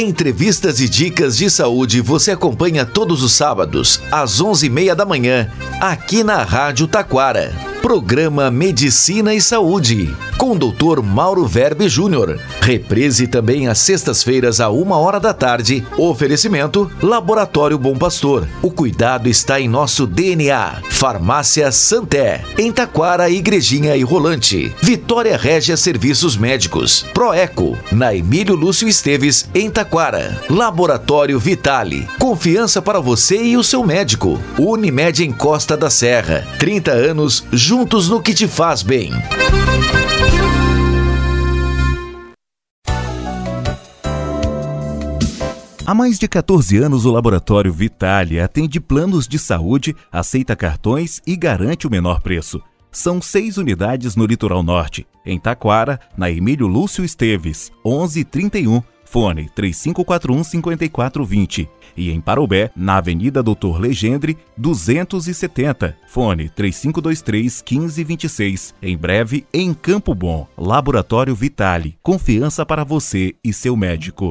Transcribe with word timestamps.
Entrevistas 0.00 0.78
e 0.78 0.88
dicas 0.88 1.36
de 1.36 1.50
saúde 1.50 2.00
você 2.00 2.30
acompanha 2.30 2.86
todos 2.86 3.20
os 3.20 3.32
sábados, 3.32 4.00
às 4.12 4.40
11h30 4.40 4.94
da 4.94 5.04
manhã, 5.04 5.50
aqui 5.80 6.22
na 6.22 6.44
Rádio 6.44 6.86
Taquara. 6.86 7.77
Programa 7.82 8.50
Medicina 8.50 9.34
e 9.34 9.40
Saúde, 9.40 10.14
com 10.36 10.52
o 10.52 10.58
Dr. 10.58 11.00
Mauro 11.02 11.46
Verbe 11.46 11.88
Júnior. 11.88 12.38
Reprise 12.60 13.26
também 13.26 13.68
às 13.68 13.78
sextas-feiras, 13.78 14.60
a 14.60 14.68
uma 14.68 14.98
hora 14.98 15.18
da 15.18 15.32
tarde. 15.32 15.86
Oferecimento 15.96 16.90
Laboratório 17.02 17.78
Bom 17.78 17.96
Pastor. 17.96 18.46
O 18.62 18.70
cuidado 18.70 19.28
está 19.28 19.60
em 19.60 19.68
nosso 19.68 20.06
DNA. 20.06 20.82
Farmácia 20.90 21.70
Santé, 21.70 22.44
em 22.58 22.72
Taquara, 22.72 23.30
Igrejinha 23.30 23.96
e 23.96 24.02
Rolante. 24.02 24.72
Vitória 24.82 25.36
Régia 25.36 25.76
Serviços 25.76 26.36
Médicos. 26.36 27.06
Proeco, 27.14 27.78
na 27.92 28.14
Emílio 28.14 28.56
Lúcio 28.56 28.88
Esteves, 28.88 29.48
em 29.54 29.70
Taquara. 29.70 30.42
Laboratório 30.50 31.38
Vitale. 31.38 32.08
Confiança 32.18 32.82
para 32.82 33.00
você 33.00 33.40
e 33.40 33.56
o 33.56 33.62
seu 33.62 33.84
médico. 33.84 34.40
Unimed 34.58 35.24
em 35.24 35.32
Costa 35.32 35.76
da 35.76 35.88
Serra. 35.88 36.44
30 36.58 36.90
anos 36.90 37.44
no 37.70 38.22
que 38.22 38.32
te 38.32 38.48
faz 38.48 38.82
bem. 38.82 39.12
Há 45.84 45.94
mais 45.94 46.18
de 46.18 46.28
14 46.28 46.76
anos, 46.78 47.04
o 47.04 47.10
Laboratório 47.10 47.72
Vitale 47.72 48.40
atende 48.40 48.78
planos 48.78 49.26
de 49.26 49.38
saúde, 49.38 49.96
aceita 50.12 50.54
cartões 50.54 51.20
e 51.26 51.34
garante 51.34 51.86
o 51.86 51.90
menor 51.90 52.20
preço. 52.20 52.62
São 52.90 53.20
seis 53.20 53.56
unidades 53.56 54.14
no 54.16 54.26
Litoral 54.26 54.62
Norte, 54.62 55.06
em 55.24 55.38
Taquara, 55.38 55.98
na 56.16 56.30
Emílio 56.30 56.66
Lúcio 56.66 57.04
Esteves, 57.04 57.72
1131, 57.84 58.82
fone 59.04 59.48
3541 59.54 60.44
5420 60.44 61.68
e 61.98 62.10
em 62.10 62.20
Parobé, 62.20 62.70
na 62.74 62.96
Avenida 62.96 63.42
Doutor 63.42 63.80
Legendre, 63.80 64.38
270. 64.56 65.96
Fone 66.08 66.48
3523 66.48 67.62
1526. 67.62 68.74
Em 68.80 68.96
breve, 68.96 69.46
em 69.52 69.74
Campo 69.74 70.14
Bom. 70.14 70.46
Laboratório 70.56 71.34
Vitale. 71.34 71.96
Confiança 72.02 72.64
para 72.64 72.84
você 72.84 73.34
e 73.44 73.52
seu 73.52 73.76
médico. 73.76 74.30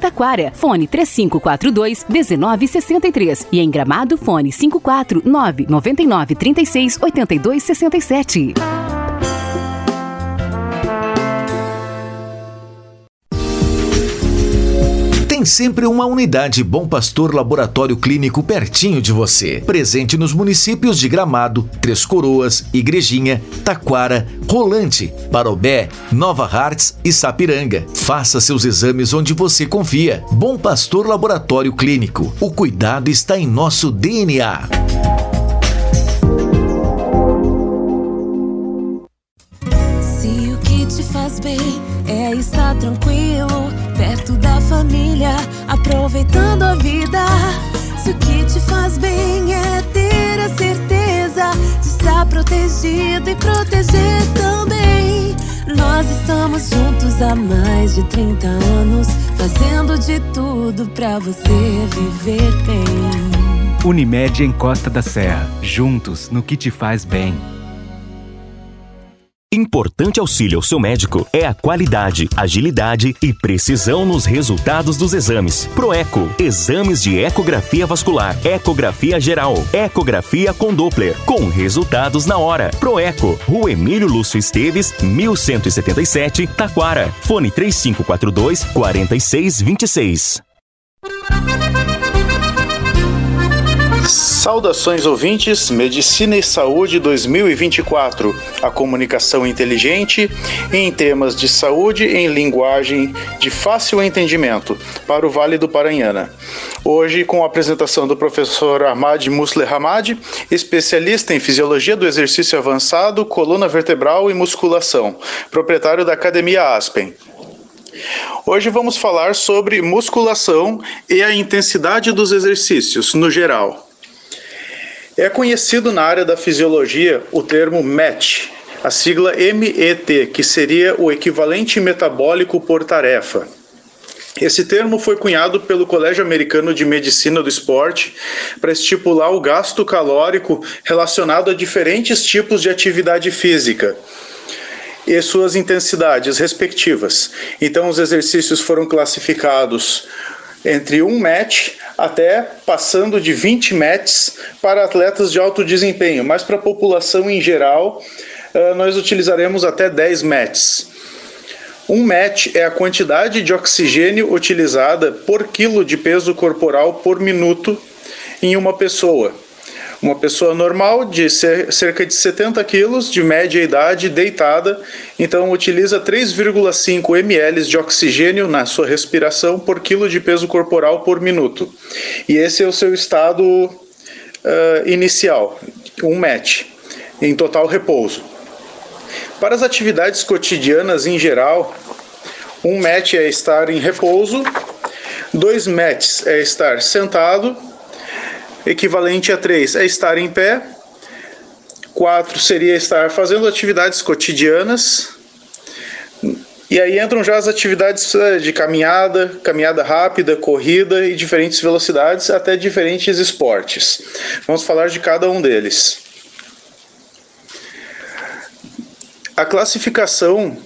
Taquara, 0.00 0.50
fone 0.52 0.88
3542 0.88 2.06
1963 2.08 3.46
e 3.52 3.60
em 3.60 3.70
Gramado, 3.70 4.16
fone 4.16 4.50
549 4.50 5.66
99 5.68 6.34
36 6.34 6.98
82 7.00 7.62
67. 7.62 8.54
Tem 15.40 15.46
sempre 15.46 15.86
uma 15.86 16.04
unidade 16.04 16.62
Bom 16.62 16.86
Pastor 16.86 17.34
Laboratório 17.34 17.96
Clínico 17.96 18.42
pertinho 18.42 19.00
de 19.00 19.10
você. 19.10 19.62
Presente 19.64 20.18
nos 20.18 20.34
municípios 20.34 20.98
de 20.98 21.08
Gramado, 21.08 21.66
Três 21.80 22.04
Coroas, 22.04 22.66
Igrejinha, 22.74 23.40
Taquara, 23.64 24.28
Rolante, 24.46 25.10
Parobé, 25.32 25.88
Nova 26.12 26.44
Hartz 26.44 26.98
e 27.02 27.10
Sapiranga. 27.10 27.86
Faça 27.94 28.38
seus 28.38 28.66
exames 28.66 29.14
onde 29.14 29.32
você 29.32 29.64
confia. 29.64 30.22
Bom 30.30 30.58
Pastor 30.58 31.06
Laboratório 31.06 31.72
Clínico. 31.72 32.34
O 32.38 32.50
cuidado 32.50 33.08
está 33.08 33.38
em 33.38 33.46
nosso 33.46 33.90
DNA. 33.90 34.68
Se 40.02 40.52
o 40.52 40.58
que 40.58 40.84
te 40.84 41.02
faz 41.02 41.40
bem 41.40 41.80
é 42.06 42.34
estar 42.34 42.76
tranquilo, 42.76 43.49
perto 44.30 44.36
da 44.38 44.60
família, 44.60 45.36
aproveitando 45.68 46.62
a 46.62 46.74
vida. 46.76 47.24
Se 48.02 48.10
o 48.10 48.14
que 48.14 48.44
te 48.44 48.60
faz 48.60 48.98
bem 48.98 49.52
é 49.52 49.82
ter 49.92 50.40
a 50.40 50.48
certeza 50.56 51.50
de 51.80 51.86
estar 51.86 52.26
protegido 52.26 53.30
e 53.30 53.34
proteger 53.36 54.22
também. 54.34 55.36
Nós 55.76 56.10
estamos 56.10 56.70
juntos 56.70 57.22
há 57.22 57.34
mais 57.34 57.94
de 57.94 58.04
30 58.04 58.46
anos, 58.46 59.08
fazendo 59.36 59.98
de 59.98 60.20
tudo 60.32 60.86
pra 60.90 61.18
você 61.18 61.88
viver 61.94 62.52
bem. 62.64 63.84
Unimed 63.84 64.44
em 64.44 64.52
Costa 64.52 64.90
da 64.90 65.02
Serra, 65.02 65.48
juntos 65.62 66.30
no 66.30 66.42
que 66.42 66.56
te 66.56 66.70
faz 66.70 67.04
bem. 67.04 67.34
Importante 69.52 70.20
auxílio 70.20 70.58
ao 70.58 70.62
seu 70.62 70.78
médico 70.78 71.26
é 71.32 71.44
a 71.44 71.52
qualidade, 71.52 72.28
agilidade 72.36 73.16
e 73.20 73.32
precisão 73.32 74.06
nos 74.06 74.24
resultados 74.24 74.96
dos 74.96 75.12
exames. 75.12 75.66
Proeco, 75.74 76.30
exames 76.38 77.02
de 77.02 77.18
ecografia 77.18 77.84
vascular, 77.84 78.36
ecografia 78.46 79.18
geral, 79.18 79.54
ecografia 79.72 80.54
com 80.54 80.72
Doppler, 80.72 81.18
com 81.24 81.48
resultados 81.48 82.26
na 82.26 82.38
hora. 82.38 82.70
Proeco, 82.78 83.36
Rua 83.44 83.72
Emílio 83.72 84.06
Lúcio 84.06 84.38
Esteves, 84.38 84.94
1177, 85.02 86.46
Taquara. 86.46 87.12
Fone 87.22 87.50
3542 87.50 88.62
4626. 88.72 90.42
Saudações 94.08 95.04
ouvintes, 95.04 95.70
Medicina 95.70 96.36
e 96.36 96.42
Saúde 96.42 96.98
2024, 96.98 98.34
a 98.62 98.70
comunicação 98.70 99.46
inteligente 99.46 100.30
em 100.72 100.90
temas 100.90 101.36
de 101.36 101.46
saúde 101.46 102.06
em 102.06 102.26
linguagem 102.28 103.14
de 103.38 103.50
fácil 103.50 104.02
entendimento 104.02 104.76
para 105.06 105.26
o 105.26 105.30
Vale 105.30 105.58
do 105.58 105.68
Paranhana. 105.68 106.32
Hoje 106.84 107.24
com 107.24 107.42
a 107.42 107.46
apresentação 107.46 108.08
do 108.08 108.16
professor 108.16 108.82
Ahmad 108.84 109.26
Musler 109.28 109.72
Hamad, 109.72 110.16
especialista 110.50 111.34
em 111.34 111.40
fisiologia 111.40 111.96
do 111.96 112.06
exercício 112.06 112.58
avançado, 112.58 113.24
coluna 113.26 113.68
vertebral 113.68 114.30
e 114.30 114.34
musculação, 114.34 115.16
proprietário 115.50 116.04
da 116.04 116.14
Academia 116.14 116.74
Aspen. 116.74 117.14
Hoje 118.46 118.70
vamos 118.70 118.96
falar 118.96 119.34
sobre 119.34 119.82
musculação 119.82 120.80
e 121.08 121.22
a 121.22 121.34
intensidade 121.34 122.10
dos 122.12 122.32
exercícios 122.32 123.12
no 123.14 123.30
geral. 123.30 123.89
É 125.20 125.28
conhecido 125.28 125.92
na 125.92 126.00
área 126.00 126.24
da 126.24 126.34
fisiologia 126.34 127.22
o 127.30 127.42
termo 127.42 127.82
MET, 127.82 128.50
a 128.82 128.90
sigla 128.90 129.34
MET, 129.36 130.30
que 130.32 130.42
seria 130.42 130.94
o 130.98 131.12
equivalente 131.12 131.78
metabólico 131.78 132.58
por 132.58 132.84
tarefa. 132.84 133.46
Esse 134.40 134.64
termo 134.64 134.98
foi 134.98 135.18
cunhado 135.18 135.60
pelo 135.60 135.86
Colégio 135.86 136.24
Americano 136.24 136.72
de 136.72 136.86
Medicina 136.86 137.42
do 137.42 137.50
Esporte 137.50 138.16
para 138.62 138.72
estipular 138.72 139.30
o 139.30 139.42
gasto 139.42 139.84
calórico 139.84 140.64
relacionado 140.84 141.50
a 141.50 141.54
diferentes 141.54 142.24
tipos 142.24 142.62
de 142.62 142.70
atividade 142.70 143.30
física 143.30 143.94
e 145.06 145.20
suas 145.20 145.54
intensidades 145.54 146.38
respectivas. 146.38 147.30
Então, 147.60 147.90
os 147.90 147.98
exercícios 147.98 148.58
foram 148.58 148.86
classificados 148.86 150.08
entre 150.64 151.02
um 151.02 151.18
match 151.18 151.72
até 152.00 152.42
passando 152.64 153.20
de 153.20 153.32
20 153.32 153.74
matches 153.74 154.36
para 154.62 154.84
atletas 154.84 155.30
de 155.30 155.38
alto 155.38 155.64
desempenho, 155.64 156.24
mas 156.24 156.42
para 156.42 156.56
a 156.56 156.60
população 156.60 157.30
em 157.30 157.40
geral, 157.40 158.02
uh, 158.54 158.74
nós 158.74 158.96
utilizaremos 158.96 159.64
até 159.64 159.90
10 159.90 160.22
METs. 160.22 160.88
Um 161.88 162.04
MET 162.04 162.56
é 162.56 162.64
a 162.64 162.70
quantidade 162.70 163.42
de 163.42 163.52
oxigênio 163.52 164.32
utilizada 164.32 165.12
por 165.12 165.48
quilo 165.48 165.84
de 165.84 165.96
peso 165.96 166.34
corporal 166.34 166.94
por 166.94 167.20
minuto 167.20 167.76
em 168.42 168.56
uma 168.56 168.76
pessoa. 168.76 169.34
Uma 170.02 170.14
pessoa 170.14 170.54
normal, 170.54 171.04
de 171.04 171.28
cerca 171.28 172.06
de 172.06 172.14
70 172.14 172.64
quilos, 172.64 173.10
de 173.10 173.22
média 173.22 173.62
idade, 173.62 174.08
deitada, 174.08 174.80
então 175.18 175.50
utiliza 175.50 176.00
3,5 176.00 177.18
ml 177.18 177.62
de 177.62 177.76
oxigênio 177.76 178.48
na 178.48 178.64
sua 178.64 178.86
respiração 178.86 179.58
por 179.58 179.80
quilo 179.80 180.08
de 180.08 180.18
peso 180.18 180.48
corporal 180.48 181.00
por 181.00 181.20
minuto. 181.20 181.70
E 182.26 182.38
esse 182.38 182.62
é 182.62 182.66
o 182.66 182.72
seu 182.72 182.94
estado 182.94 183.44
uh, 183.44 183.70
inicial, 184.86 185.60
um 186.02 186.18
MET, 186.18 186.72
em 187.20 187.34
total 187.34 187.66
repouso. 187.66 188.24
Para 189.38 189.54
as 189.54 189.62
atividades 189.62 190.24
cotidianas 190.24 191.04
em 191.04 191.18
geral, 191.18 191.76
um 192.64 192.78
MET 192.78 193.18
é 193.18 193.28
estar 193.28 193.68
em 193.68 193.78
repouso, 193.78 194.42
dois 195.34 195.66
METs 195.66 196.26
é 196.26 196.40
estar 196.40 196.80
sentado 196.80 197.69
equivalente 198.66 199.32
a 199.32 199.36
3 199.36 199.76
é 199.76 199.84
estar 199.84 200.18
em 200.18 200.30
pé, 200.30 200.62
4 201.94 202.38
seria 202.38 202.76
estar 202.76 203.10
fazendo 203.10 203.46
atividades 203.46 204.02
cotidianas, 204.02 205.10
e 206.70 206.80
aí 206.80 207.00
entram 207.00 207.24
já 207.24 207.36
as 207.36 207.48
atividades 207.48 208.14
eh, 208.14 208.38
de 208.38 208.52
caminhada, 208.52 209.40
caminhada 209.42 209.82
rápida, 209.82 210.36
corrida 210.36 211.04
e 211.04 211.16
diferentes 211.16 211.60
velocidades, 211.60 212.30
até 212.30 212.56
diferentes 212.56 213.18
esportes. 213.18 214.00
Vamos 214.46 214.62
falar 214.62 214.88
de 214.88 215.00
cada 215.00 215.28
um 215.28 215.42
deles. 215.42 215.98
A 219.36 219.44
classificação 219.44 220.56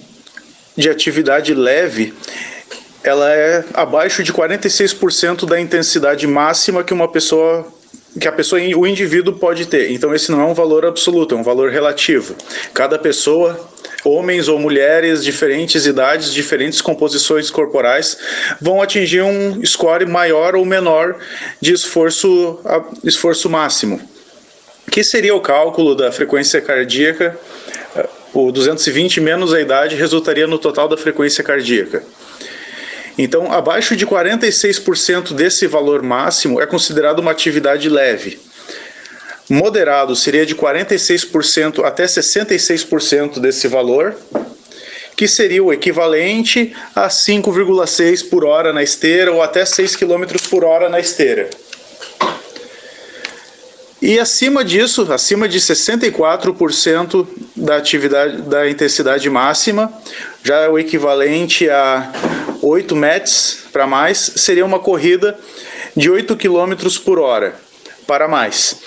de 0.77 0.89
atividade 0.89 1.55
leve 1.55 2.13
ela 3.03 3.31
é 3.31 3.63
abaixo 3.73 4.23
de 4.23 4.33
46% 4.33 5.45
da 5.45 5.59
intensidade 5.59 6.25
máxima 6.25 6.83
que 6.83 6.93
uma 6.93 7.07
pessoa 7.07 7.71
que 8.19 8.27
a 8.27 8.31
pessoa, 8.31 8.61
o 8.61 8.87
indivíduo 8.87 9.33
pode 9.33 9.65
ter. 9.65 9.91
Então 9.91 10.13
esse 10.13 10.31
não 10.31 10.41
é 10.41 10.45
um 10.45 10.53
valor 10.53 10.85
absoluto, 10.85 11.35
é 11.35 11.37
um 11.37 11.43
valor 11.43 11.69
relativo. 11.69 12.35
Cada 12.73 12.97
pessoa, 12.97 13.59
homens 14.03 14.47
ou 14.47 14.57
mulheres, 14.59 15.23
diferentes 15.23 15.85
idades, 15.85 16.33
diferentes 16.33 16.81
composições 16.81 17.49
corporais, 17.49 18.17
vão 18.61 18.81
atingir 18.81 19.21
um 19.21 19.63
score 19.65 20.05
maior 20.05 20.55
ou 20.55 20.65
menor 20.65 21.17
de 21.59 21.73
esforço, 21.73 22.59
esforço 23.03 23.49
máximo. 23.49 23.99
Que 24.89 25.03
seria 25.03 25.35
o 25.35 25.41
cálculo 25.41 25.95
da 25.95 26.11
frequência 26.11 26.61
cardíaca? 26.61 27.37
O 28.33 28.51
220 28.51 29.19
menos 29.19 29.53
a 29.53 29.59
idade 29.59 29.95
resultaria 29.95 30.45
no 30.45 30.59
total 30.59 30.87
da 30.87 30.97
frequência 30.97 31.43
cardíaca. 31.43 32.03
Então, 33.17 33.51
abaixo 33.51 33.95
de 33.95 34.05
46% 34.05 35.33
desse 35.33 35.67
valor 35.67 36.01
máximo 36.01 36.61
é 36.61 36.65
considerado 36.65 37.19
uma 37.19 37.31
atividade 37.31 37.89
leve. 37.89 38.39
Moderado 39.49 40.15
seria 40.15 40.45
de 40.45 40.55
46% 40.55 41.83
até 41.85 42.05
66% 42.05 43.39
desse 43.39 43.67
valor, 43.67 44.15
que 45.15 45.27
seria 45.27 45.63
o 45.63 45.71
equivalente 45.71 46.75
a 46.95 47.07
5,6 47.07 48.27
por 48.27 48.43
hora 48.43 48.73
na 48.73 48.83
esteira 48.83 49.31
ou 49.31 49.41
até 49.41 49.63
6 49.63 49.95
km 49.95 50.25
por 50.49 50.65
hora 50.65 50.89
na 50.89 50.99
esteira. 50.99 51.49
E 54.07 54.19
acima 54.19 54.63
disso, 54.63 55.11
acima 55.11 55.49
de 55.49 55.59
64% 55.59 57.27
da 57.55 57.77
atividade 57.77 58.39
da 58.43 58.69
intensidade 58.69 59.27
máxima, 59.31 59.91
já 60.43 60.57
é 60.57 60.69
o 60.69 60.77
equivalente 60.77 61.67
a 61.67 62.13
8 62.61 62.95
metros 62.95 63.61
para 63.73 63.87
mais, 63.87 64.33
seria 64.35 64.63
uma 64.63 64.77
corrida 64.77 65.35
de 65.97 66.07
8 66.07 66.35
km 66.35 66.75
por 67.03 67.17
hora 67.17 67.55
para 68.05 68.27
mais. 68.27 68.77